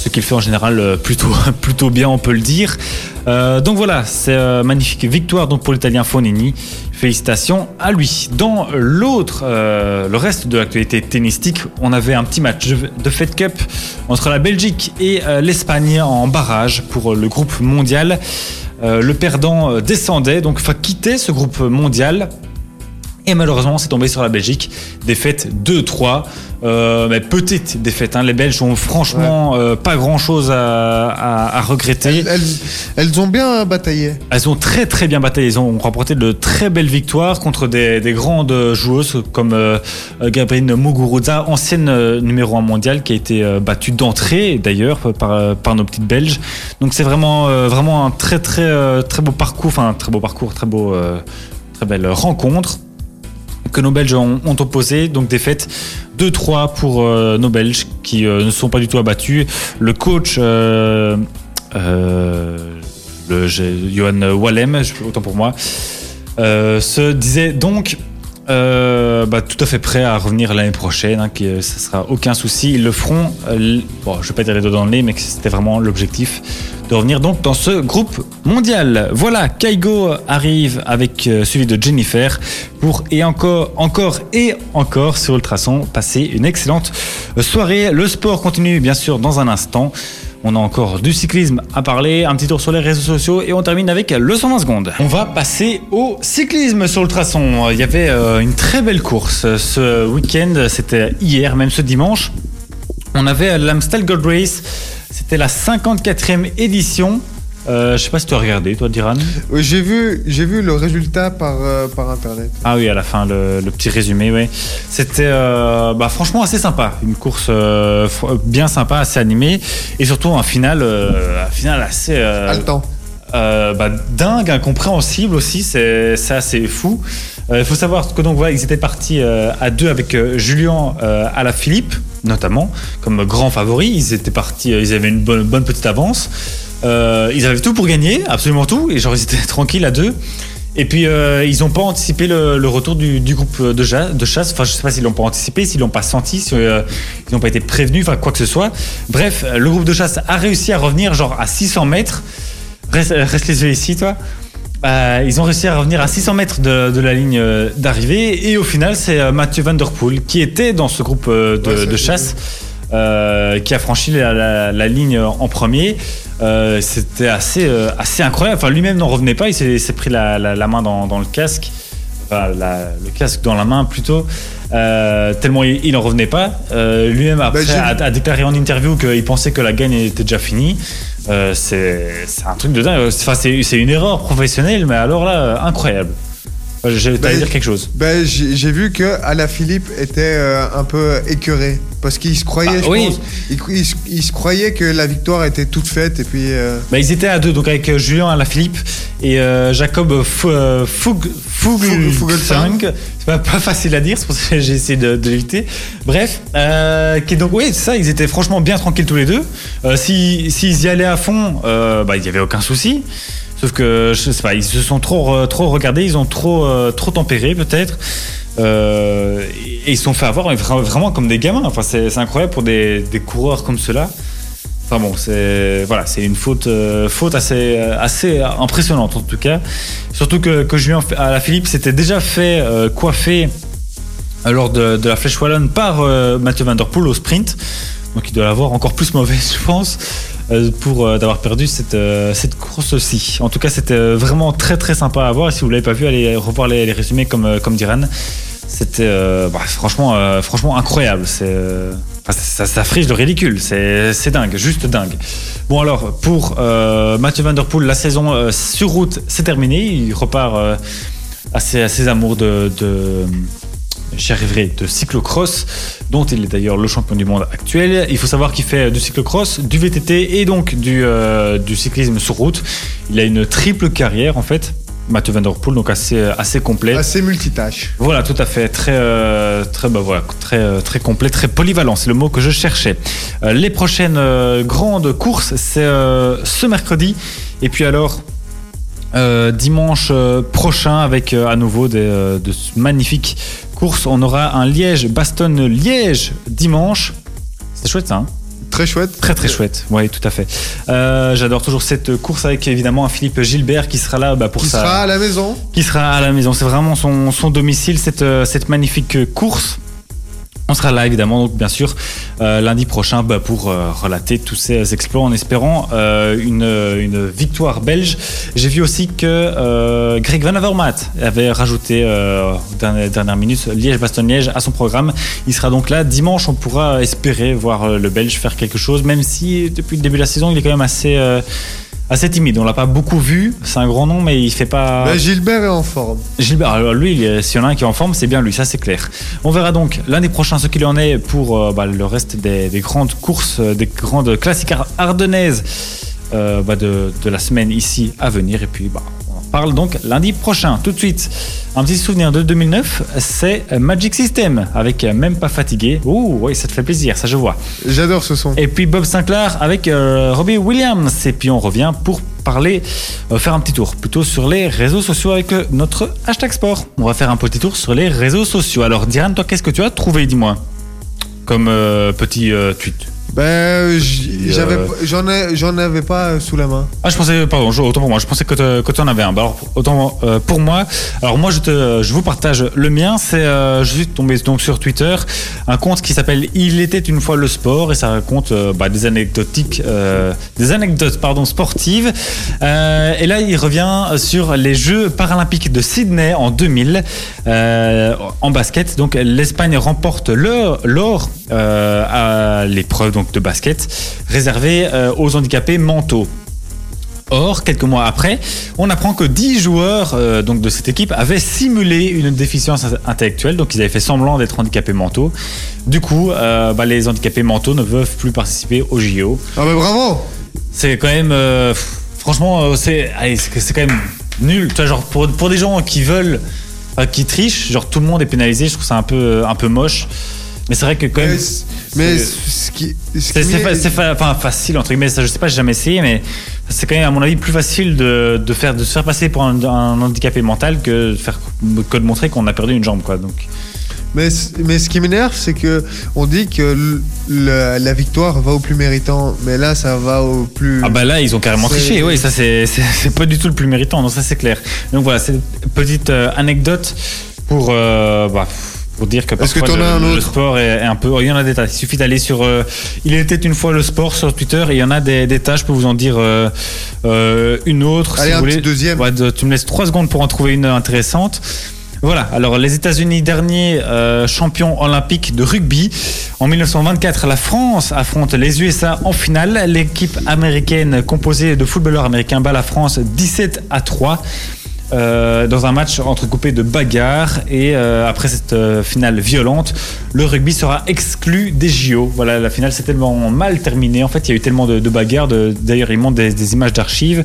[0.00, 0.96] Ce qu'il fait en général euh,
[1.60, 2.74] plutôt, bien, on peut le dire.
[3.28, 6.54] Euh, donc voilà, c'est euh, magnifique victoire donc pour l'Italien Fonini.
[6.90, 8.30] Félicitations à lui.
[8.32, 13.52] Dans l'autre, le reste de l'actualité tennistique, on avait un petit match de Fed Cup
[14.08, 18.18] entre la Belgique et l'Espagne en barrage pour le groupe mondial.
[18.82, 22.28] Le perdant descendait, donc va quitter ce groupe mondial.
[23.26, 24.70] Et malheureusement, c'est tombé sur la Belgique.
[25.06, 26.24] Défaite 2-3.
[26.62, 28.16] Euh, mais petite défaite.
[28.16, 28.22] hein.
[28.22, 32.18] Les Belges ont franchement euh, pas grand-chose à, à- à regretter.
[32.18, 32.40] Elles, elles-
[32.96, 34.12] elles ont bien bataillé.
[34.30, 35.46] Elles ont très très bien bataillé.
[35.46, 39.78] Ils ont remporté de très belles victoires contre des, des grandes joueuses comme euh,
[40.22, 45.84] Gabrielle Muguruza, ancienne numéro 1 mondiale, qui a été battue d'entrée d'ailleurs par, par nos
[45.84, 46.40] petites Belges.
[46.82, 50.52] Donc c'est vraiment, vraiment un très très très beau parcours, enfin un très beau parcours,
[50.52, 50.94] très beau,
[51.74, 52.78] très belle rencontre
[53.72, 55.08] que nos Belges ont, opposé.
[55.08, 55.68] Donc défaite
[56.18, 59.46] 2-3 pour euh, nos Belges qui euh, ne sont pas du tout abattus.
[59.78, 61.16] Le coach, euh,
[63.28, 65.54] Johan Wallem, autant pour moi,
[66.36, 67.96] se disait donc
[68.48, 72.34] Euh, bah, tout à fait prêt à revenir l'année prochaine, hein, que ça sera aucun
[72.34, 72.72] souci.
[72.72, 73.80] Ils le feront, euh,
[74.22, 76.42] je vais pas dire les deux dans le nez, mais c'était vraiment l'objectif
[76.90, 79.10] de revenir donc dans ce groupe mondial.
[79.12, 82.40] Voilà, Kaigo arrive avec euh, suivi de Jennifer
[82.80, 86.90] pour et encore, encore et encore sur Ultrason passer une excellente
[87.38, 87.92] euh, soirée.
[87.92, 89.92] Le sport continue bien sûr dans un instant.
[90.42, 93.52] On a encore du cyclisme à parler, un petit tour sur les réseaux sociaux et
[93.52, 94.92] on termine avec le 120 secondes.
[94.98, 97.68] On va passer au cyclisme sur le traçon.
[97.70, 102.32] Il y avait euh, une très belle course ce week-end, c'était hier, même ce dimanche.
[103.14, 104.62] On avait l'Amstel Gold Race,
[105.10, 107.20] c'était la 54e édition.
[107.68, 109.14] Euh, je sais pas si tu as regardé, toi, Diran.
[109.50, 112.50] Oui, J'ai vu, j'ai vu le résultat par, euh, par internet.
[112.64, 114.48] Ah oui, à la fin, le, le petit résumé, oui.
[114.88, 116.94] C'était euh, bah, franchement assez sympa.
[117.02, 118.08] Une course euh,
[118.44, 119.60] bien sympa, assez animée.
[119.98, 122.16] Et surtout un final, un final assez.
[122.16, 122.82] Haletant.
[123.32, 127.02] bah, dingue, incompréhensible aussi, c'est assez fou.
[127.52, 131.52] Il faut savoir que donc voilà, ils étaient partis à deux avec Julien à la
[131.52, 131.94] Philippe,
[132.24, 132.70] notamment,
[133.02, 133.88] comme grand favori.
[133.90, 136.30] Ils étaient partis, ils avaient une bonne, bonne petite avance.
[136.84, 140.14] Euh, ils avaient tout pour gagner, absolument tout, et genre ils étaient tranquilles à deux.
[140.76, 144.52] Et puis euh, ils n'ont pas anticipé le, le retour du, du groupe de, chasse.
[144.52, 146.82] Enfin, je sais pas s'ils l'ont pas anticipé, s'ils l'ont pas senti, si, euh,
[147.28, 148.70] ils n'ont pas été prévenus, enfin quoi que ce soit.
[149.08, 152.22] Bref, le groupe de chasse a réussi à revenir genre à 600 mètres.
[152.92, 154.16] Reste, reste les yeux ici, toi.
[154.84, 157.42] Euh, ils ont réussi à revenir à 600 mètres de, de la ligne
[157.76, 158.50] d'arrivée.
[158.50, 161.96] Et au final, c'est Mathieu Van Der Poel qui était dans ce groupe de, Ouais,
[161.96, 162.36] chasse
[162.92, 165.96] euh, qui a franchi la, la- la ligne en premier.
[166.42, 168.58] Euh, C'était assez, euh, assez incroyable.
[168.58, 169.48] Enfin, lui-même n'en revenait pas.
[169.48, 171.70] Il s'est pris la, main dans, dans le casque.
[172.26, 174.26] Enfin, le casque dans la main plutôt.
[174.70, 176.52] Tellement il, il en revenait pas.
[176.72, 180.38] Lui-même après j'ai a, a déclaré en interview qu'il pensait que la gagne était déjà
[180.38, 180.78] finie.
[181.54, 183.08] C'est un truc de dingue.
[183.08, 186.10] Enfin, c'est une erreur professionnelle, mais alors là, incroyable.
[186.82, 187.90] J'allais Ben, dire quelque chose.
[187.94, 192.82] Ben, j'ai vu que Alaphilippe était euh, un peu écœuré parce qu'il se croyait, Ah,
[192.82, 193.04] je oui.
[193.06, 193.20] pense,
[193.50, 193.84] il, il
[194.16, 197.26] il se croyait que la victoire était toute faite et puis euh, Bah, ils étaient
[197.28, 198.78] à deux, donc avec euh, Julien Alaphilippe
[199.22, 202.78] et euh, Jacob F- Fug, Fugl- Fug- Fuglsang.
[202.78, 205.28] Fugl- C'est pas, pas facile à dire, c'est pour ça que j'ai essayé de, de
[205.28, 205.66] l'éviter.
[206.06, 206.40] Bref,
[207.26, 209.42] qui donc oui, ça, ils étaient franchement bien tranquilles tous les deux.
[209.84, 213.02] Euh, si- S'ils y allaient à fond, bah, il n'y avait aucun souci.
[213.60, 216.92] Sauf que je sais pas, ils se sont trop, trop regardés, ils ont trop, euh,
[216.92, 217.98] trop tempéré peut-être.
[218.58, 219.44] Euh,
[219.86, 221.62] et ils se sont fait avoir vraiment comme des gamins.
[221.64, 224.08] Enfin, c'est incroyable pour des, des coureurs comme ceux-là.
[224.86, 229.60] Enfin bon, c'est voilà, c'est une faute, euh, faute assez, assez impressionnante en tout cas.
[230.12, 233.48] Surtout que, que Julien à la Philippe s'était déjà fait euh, coiffer
[234.44, 236.00] lors de, la Flèche Wallonne par
[236.40, 237.56] Mathieu Van Der Poel au sprint.
[238.16, 239.98] Donc il doit l'avoir encore plus mauvaise, je pense,
[240.80, 243.38] pour euh, d'avoir perdu cette, euh, cette course-ci.
[243.40, 245.52] En tout cas, c'était euh, vraiment très très sympa à voir.
[245.52, 248.02] Si vous l'avez pas vu, allez revoir les, résumés comme, euh, comme Diran.
[248.66, 251.22] C'était euh, bah, franchement, euh, franchement incroyable.
[251.26, 251.92] C'est, euh,
[252.28, 253.60] ça, ça friche de ridicule.
[253.60, 255.14] C'est, dingue, juste dingue.
[255.68, 259.84] Bon alors, pour euh, Mathieu Van la saison euh, sur route, c'est terminé.
[259.86, 260.76] Il repart euh,
[261.52, 262.70] à, ses, amours de
[264.30, 265.66] arriverai, de cyclocross,
[266.10, 268.06] dont il est d'ailleurs le champion du monde actuel.
[268.10, 272.18] Il faut savoir qu'il fait du cyclocross, du VTT et donc du, euh, du cyclisme
[272.18, 272.62] sur route.
[273.10, 274.74] Il a une triple carrière en fait.
[275.08, 276.94] Mathieu Van Der Poel, donc assez, assez complet.
[276.94, 277.90] assez multitâche.
[277.98, 281.96] Voilà, tout à fait, très, euh, très, bah voilà, très, euh, très complet, très polyvalent,
[281.96, 282.96] c'est le mot que je cherchais.
[283.42, 287.16] Euh, les prochaines euh, grandes courses, c'est euh, ce mercredi,
[287.60, 288.20] et puis alors
[289.16, 293.36] euh, dimanche euh, prochain avec euh, à nouveau des, euh, de magnifiques
[293.80, 294.06] courses.
[294.06, 297.14] On aura un Liège-Bastogne-Liège dimanche.
[297.74, 298.16] C'est chouette ça.
[298.16, 298.26] Hein
[298.70, 299.20] Très chouette.
[299.20, 300.46] Très très chouette, oui tout à fait.
[300.88, 304.62] Euh, J'adore toujours cette course avec évidemment un Philippe Gilbert qui sera là bah, pour
[304.62, 305.56] Qui sa sera à la maison.
[305.72, 306.52] qui sera à la maison.
[306.52, 309.78] C'est vraiment son, son domicile, cette, euh, cette magnifique course.
[310.70, 311.96] On sera là évidemment, donc bien sûr,
[312.40, 317.80] euh, lundi prochain bah, pour euh, relater tous ces exploits en espérant euh, une, victoire
[317.80, 318.16] belge.
[318.54, 322.02] J'ai vu aussi que Greg Van Avermaet avait rajouté
[322.78, 325.12] dernière, dernière minute Liège-Bastogne-Liège à son programme.
[325.48, 326.48] Il sera donc là dimanche.
[326.48, 330.20] On pourra espérer voir le Belge faire quelque chose, même si depuis le début de
[330.20, 331.18] la saison, il est quand même assez.
[332.12, 335.16] Assez timide, on l'a pas beaucoup vu, c'est un grand nom, mais il fait pas.
[335.16, 336.18] Gilbert est en forme.
[336.40, 338.52] Gilbert, alors lui, s'il y en a un qui est en forme, c'est bien lui,
[338.52, 339.08] ça c'est clair.
[339.44, 342.68] On verra donc l'année prochaine ce qu'il en est pour euh, bah, le reste des,
[342.68, 345.62] des grandes courses, euh, des grandes classiques ar- ardennaises
[346.34, 348.60] euh, bah, de, de la semaine ici à venir.
[348.64, 349.02] Et puis, bah,
[349.50, 350.78] parle donc lundi prochain.
[350.82, 351.30] Tout de suite,
[351.76, 356.00] un petit souvenir de 2009, c'est Magic System avec Même pas fatigué.
[356.04, 357.56] Ouh, oui, ça te fait plaisir, ça je vois.
[357.86, 358.54] J'adore ce son.
[358.56, 361.26] Et puis Bob Sinclair avec euh, Robbie Williams.
[361.26, 362.82] Et puis on revient pour parler,
[363.30, 366.86] euh, faire un petit tour plutôt sur les réseaux sociaux avec euh, notre hashtag sport.
[366.98, 368.82] On va faire un petit tour sur les réseaux sociaux.
[368.82, 370.56] Alors, Diane, toi, qu'est-ce que tu as trouvé, dis-moi,
[371.44, 373.98] comme euh, petit euh, tweet Ben,
[374.48, 376.88] j'avais, euh, j'en, ai, j'en avais pas euh, sous la main.
[377.04, 378.54] Ah, je pensais, pardon, autant pour moi, je pensais que,
[378.90, 379.32] tu en avais un.
[379.32, 380.84] Bah, alors, autant euh, pour moi.
[381.22, 383.18] Alors, moi, je, te, je vous partage le mien.
[383.18, 385.14] C'est, euh, je suis tombé donc sur Twitter,
[385.68, 388.88] un compte qui s'appelle Il était une fois le sport et ça raconte euh, bah,
[388.88, 392.12] des anecdotiques, euh, des anecdotes, pardon, sportives.
[392.62, 397.04] Euh, et là, il revient sur les Jeux paralympiques de Sydney en 2000
[397.46, 398.96] euh, en basket.
[398.98, 402.04] Donc, l'Espagne remporte le- l'or euh,
[402.62, 403.86] à l'épreuve donc de basket
[404.28, 406.26] réservée euh, aux handicapés mentaux.
[407.30, 408.40] Or, quelques mois après,
[408.76, 413.56] on apprend que 10 joueurs euh, donc de cette équipe avaient simulé une déficience intellectuelle,
[413.56, 415.32] donc ils avaient fait semblant d'être handicapés mentaux.
[415.86, 419.38] Du coup, euh, bah, les handicapés mentaux ne peuvent plus participer au JO.
[419.56, 420.20] Ah, ben bravo
[420.72, 421.72] C'est quand même, euh,
[422.18, 423.98] franchement, c'est quand même
[424.40, 424.68] nul.
[424.68, 426.40] Tu vois, genre pour, pour des gens qui veulent,
[427.12, 428.66] qui trichent, genre tout le monde est pénalisé.
[428.66, 430.08] Je trouve ça un peu un peu moche.
[430.68, 431.38] Mais c'est vrai que quand même.
[431.96, 432.96] Mais c'est- ce qui.
[433.14, 436.22] ce c'est fa- fa- facile entre guillemets, ça je sais pas, j'ai jamais essayé, mais
[436.68, 439.28] c'est quand même à mon avis plus facile de, de faire de se faire passer
[439.28, 441.40] pour un, un handicapé mental que de faire
[441.90, 443.16] que de montrer qu'on a perdu une jambe quoi.
[443.18, 443.34] Donc
[444.14, 445.84] Mais, ce qui m'énerve, c'est que
[446.16, 450.44] on dit que la, la victoire va au plus méritant, mais là, ça va au
[450.46, 450.82] plus.
[450.84, 452.66] ah bah là ils ont carrément triché, oui ça c'est
[453.14, 454.58] pas du tout le plus méritant, donc ça c'est clair.
[454.92, 456.94] Donc voilà, c'est une petite euh, anecdote
[457.48, 458.46] pour euh, bah,
[459.00, 461.10] pour dire que parfois le, le sport est, est un peu.
[461.22, 461.64] Il y en a des tas.
[461.64, 462.44] Il suffit d'aller sur.
[462.44, 462.62] euh,
[463.06, 465.40] il était une fois le sport sur Twitter et il y en a des, des
[465.40, 465.56] tas.
[465.56, 466.50] Je peux vous en dire euh,
[467.06, 468.20] euh, une autre.
[468.20, 468.60] Allez, si un vous voulez.
[468.60, 469.00] deuxième.
[469.00, 471.40] Ouais, de- tu me laisses trois secondes pour en trouver une intéressante.
[472.02, 475.90] Voilà, alors les États-Unis, dernier euh, champion olympique de rugby.
[476.40, 479.64] En 1924, la France affronte les USA en finale.
[479.66, 484.22] L'équipe américaine composée de footballeurs américains bat la France 17 à 3.
[484.92, 489.72] Euh, dans un match entrecoupé de bagarres et euh, après cette euh, finale violente,
[490.12, 492.10] le rugby sera exclu des JO.
[492.12, 494.02] Voilà, la finale s'est tellement mal terminée.
[494.02, 495.28] En fait, il y a eu tellement de, bagarres.
[495.28, 497.24] D'ailleurs, ils montrent des, images d'archives.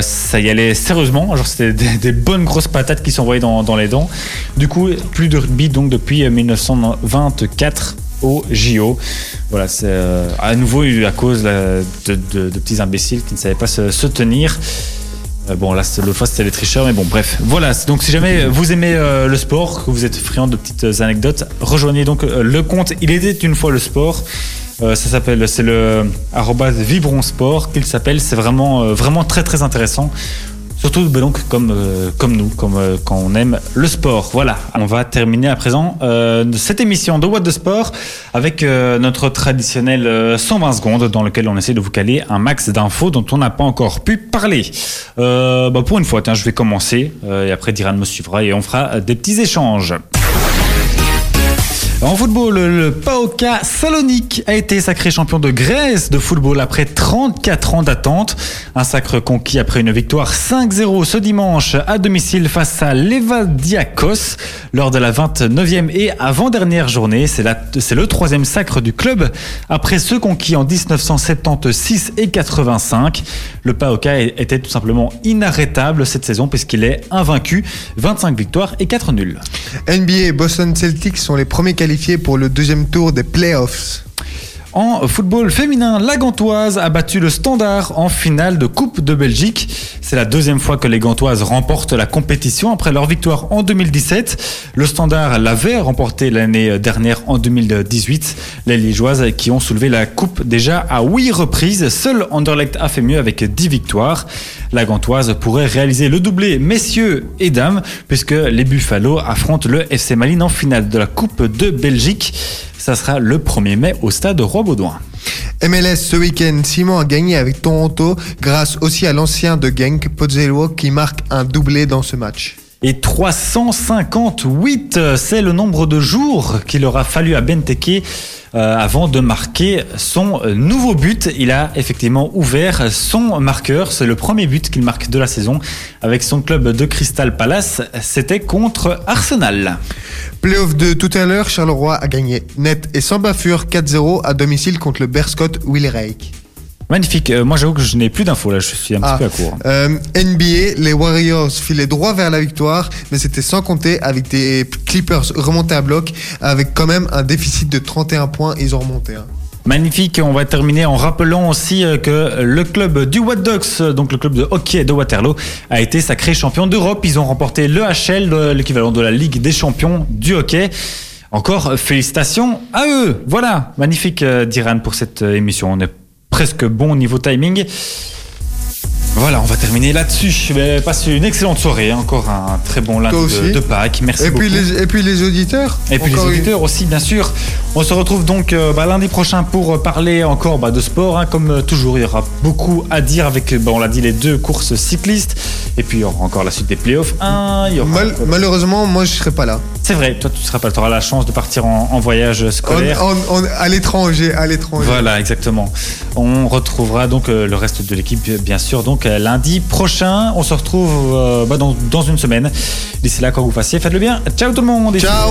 [0.00, 3.86] Ça y allait sérieusement, genre c'était des, bonnes grosses patates qui s'envoyaient dans, dans les
[3.88, 4.08] dents.
[4.56, 8.98] Du coup, plus de rugby donc depuis euh, 1924 au JO.
[9.50, 9.92] Voilà, c'est
[10.38, 11.84] à nouveau à cause de
[12.48, 14.58] petits imbéciles qui ne savaient pas se, se tenir.
[15.48, 17.38] Euh, bon, là, l'autre fois, c'était les tricheurs, mais bon, bref.
[17.40, 20.84] Voilà, donc si jamais vous aimez euh, le sport, que vous êtes friand de petites
[20.84, 24.24] euh, anecdotes, rejoignez donc euh, le compte Il était une fois le sport.
[24.82, 28.20] Euh, ça s'appelle, c'est le arrobase Vibron Sport qu'il s'appelle.
[28.20, 30.10] C'est vraiment, euh, vraiment très, très intéressant.
[30.78, 34.30] Surtout donc comme euh, comme nous, comme euh, quand on aime le sport.
[34.32, 37.92] Voilà, on va terminer à présent euh, cette émission de What de Sport
[38.34, 42.38] avec euh, notre traditionnel euh, 120 secondes dans lequel on essaie de vous caler un
[42.38, 44.70] max d'infos dont on n'a pas encore pu parler.
[45.18, 48.44] Euh, bah, pour une fois, tiens, je vais commencer euh, et après Diran me suivra
[48.44, 49.94] et on fera euh, des petits échanges.
[52.02, 57.74] En football, le PAOK Salonique a été sacré champion de Grèce de football après 34
[57.74, 58.36] ans d'attente.
[58.74, 64.36] Un sacre conquis après une victoire 5-0 ce dimanche à domicile face à Levadiakos
[64.74, 67.26] lors de la 29e et avant-dernière journée.
[67.26, 69.32] C'est le troisième sacre du club
[69.70, 73.22] après ceux conquis en 1976 et 85.
[73.62, 77.64] Le PAOK était tout simplement inarrêtable cette saison puisqu'il est invaincu,
[77.96, 79.40] 25 victoires et 4 nuls.
[79.88, 81.86] NBA Boston Celtics sont les premiers qualifiés
[82.22, 84.04] pour le deuxième tour des playoffs.
[84.76, 89.70] En football féminin, la Gantoise a battu le Standard en finale de Coupe de Belgique.
[90.02, 94.72] C'est la deuxième fois que les Gantoises remportent la compétition après leur victoire en 2017.
[94.74, 98.36] Le Standard l'avait remporté l'année dernière en 2018.
[98.66, 101.88] Les Liégeoises qui ont soulevé la coupe déjà à 8 reprises.
[101.88, 104.26] Seul Anderlecht a fait mieux avec 10 victoires.
[104.72, 110.16] La Gantoise pourrait réaliser le doublé messieurs et dames puisque les Buffalo affrontent le FC
[110.16, 112.34] Malines en finale de la Coupe de Belgique.
[112.86, 115.00] Ça sera le 1er mai au stade Roi-Baudouin.
[115.68, 120.68] MLS ce week-end, Simon a gagné avec Toronto grâce aussi à l'ancien de Genk, Pozzolo,
[120.68, 122.54] qui marque un doublé dans ce match.
[122.82, 128.02] Et 358, euh, c'est le nombre de jours qu'il aura fallu à Benteke
[128.54, 131.30] euh, avant de marquer son euh, nouveau but.
[131.38, 133.92] Il a effectivement ouvert son marqueur.
[133.92, 135.58] C'est le premier but qu'il marque de la saison
[136.02, 137.80] avec son club de Crystal Palace.
[138.02, 139.78] C'était contre Arsenal.
[140.42, 144.78] Playoff de tout à l'heure, Charleroi a gagné net et sans bafure 4-0 à domicile
[144.78, 146.45] contre le Berscott Willerake.
[146.88, 147.30] Magnifique.
[147.30, 148.60] Euh, moi, j'avoue que je n'ai plus d'infos là.
[148.60, 149.18] Je suis un Ah.
[149.18, 149.58] petit peu à court.
[149.66, 154.64] Euh, NBA, les Warriors filaient droit vers la victoire, mais c'était sans compter avec des
[154.86, 159.16] Clippers remontés à bloc, avec quand même un déficit de 31 points, ils ont remonté.
[159.16, 159.24] hein.
[159.64, 160.20] Magnifique.
[160.22, 164.18] On va terminer en rappelant aussi euh, que le club du What Dogs, donc le
[164.18, 165.34] club de hockey de Waterloo,
[165.70, 167.00] a été sacré champion d'Europe.
[167.04, 170.70] Ils ont remporté le HL, l'équivalent de la Ligue des champions du hockey.
[171.32, 173.16] Encore félicitations à eux.
[173.26, 175.72] Voilà, magnifique Diran pour cette émission.
[175.72, 175.90] On est
[176.30, 177.64] presque bon au niveau timing.
[179.18, 180.52] Voilà, on va terminer là-dessus.
[180.84, 181.90] Passe une excellente soirée.
[181.90, 181.96] hein.
[181.98, 183.16] Encore un très bon lundi
[183.52, 184.00] de, Pâques.
[184.04, 184.40] Merci Et beaucoup.
[184.40, 187.32] puis, les, et puis les auditeurs Et puis les une- auditeurs aussi, bien sûr.
[187.74, 191.18] On se retrouve donc euh, bah, lundi prochain pour parler encore bah, de sport.
[191.18, 191.26] hein.
[191.26, 194.00] Comme euh, toujours, il y aura beaucoup à dire avec, euh, bah, on l'a dit,
[194.02, 195.34] les deux courses cyclistes.
[195.78, 197.68] Et puis il y aura encore la suite des playoffs 1.
[197.70, 199.60] Il y aura Mal- encore- malheureusement, moi je serai pas là.
[199.82, 202.48] C'est vrai, toi tu seras pas, tu auras la chance de partir en, en voyage
[202.50, 203.02] scolaire.
[203.58, 204.86] à l'étranger, à l'étranger.
[204.86, 205.72] Voilà, exactement.
[206.16, 210.32] On retrouvera donc euh, le reste de l'équipe, bien sûr, donc euh, lundi prochain.
[210.36, 212.50] On se retrouve euh, bah, dans, une semaine.
[213.02, 214.20] D'ici là, quand vous fassiez, faites le bien.
[214.36, 214.98] Ciao tout le monde.
[214.98, 215.24] Ciao.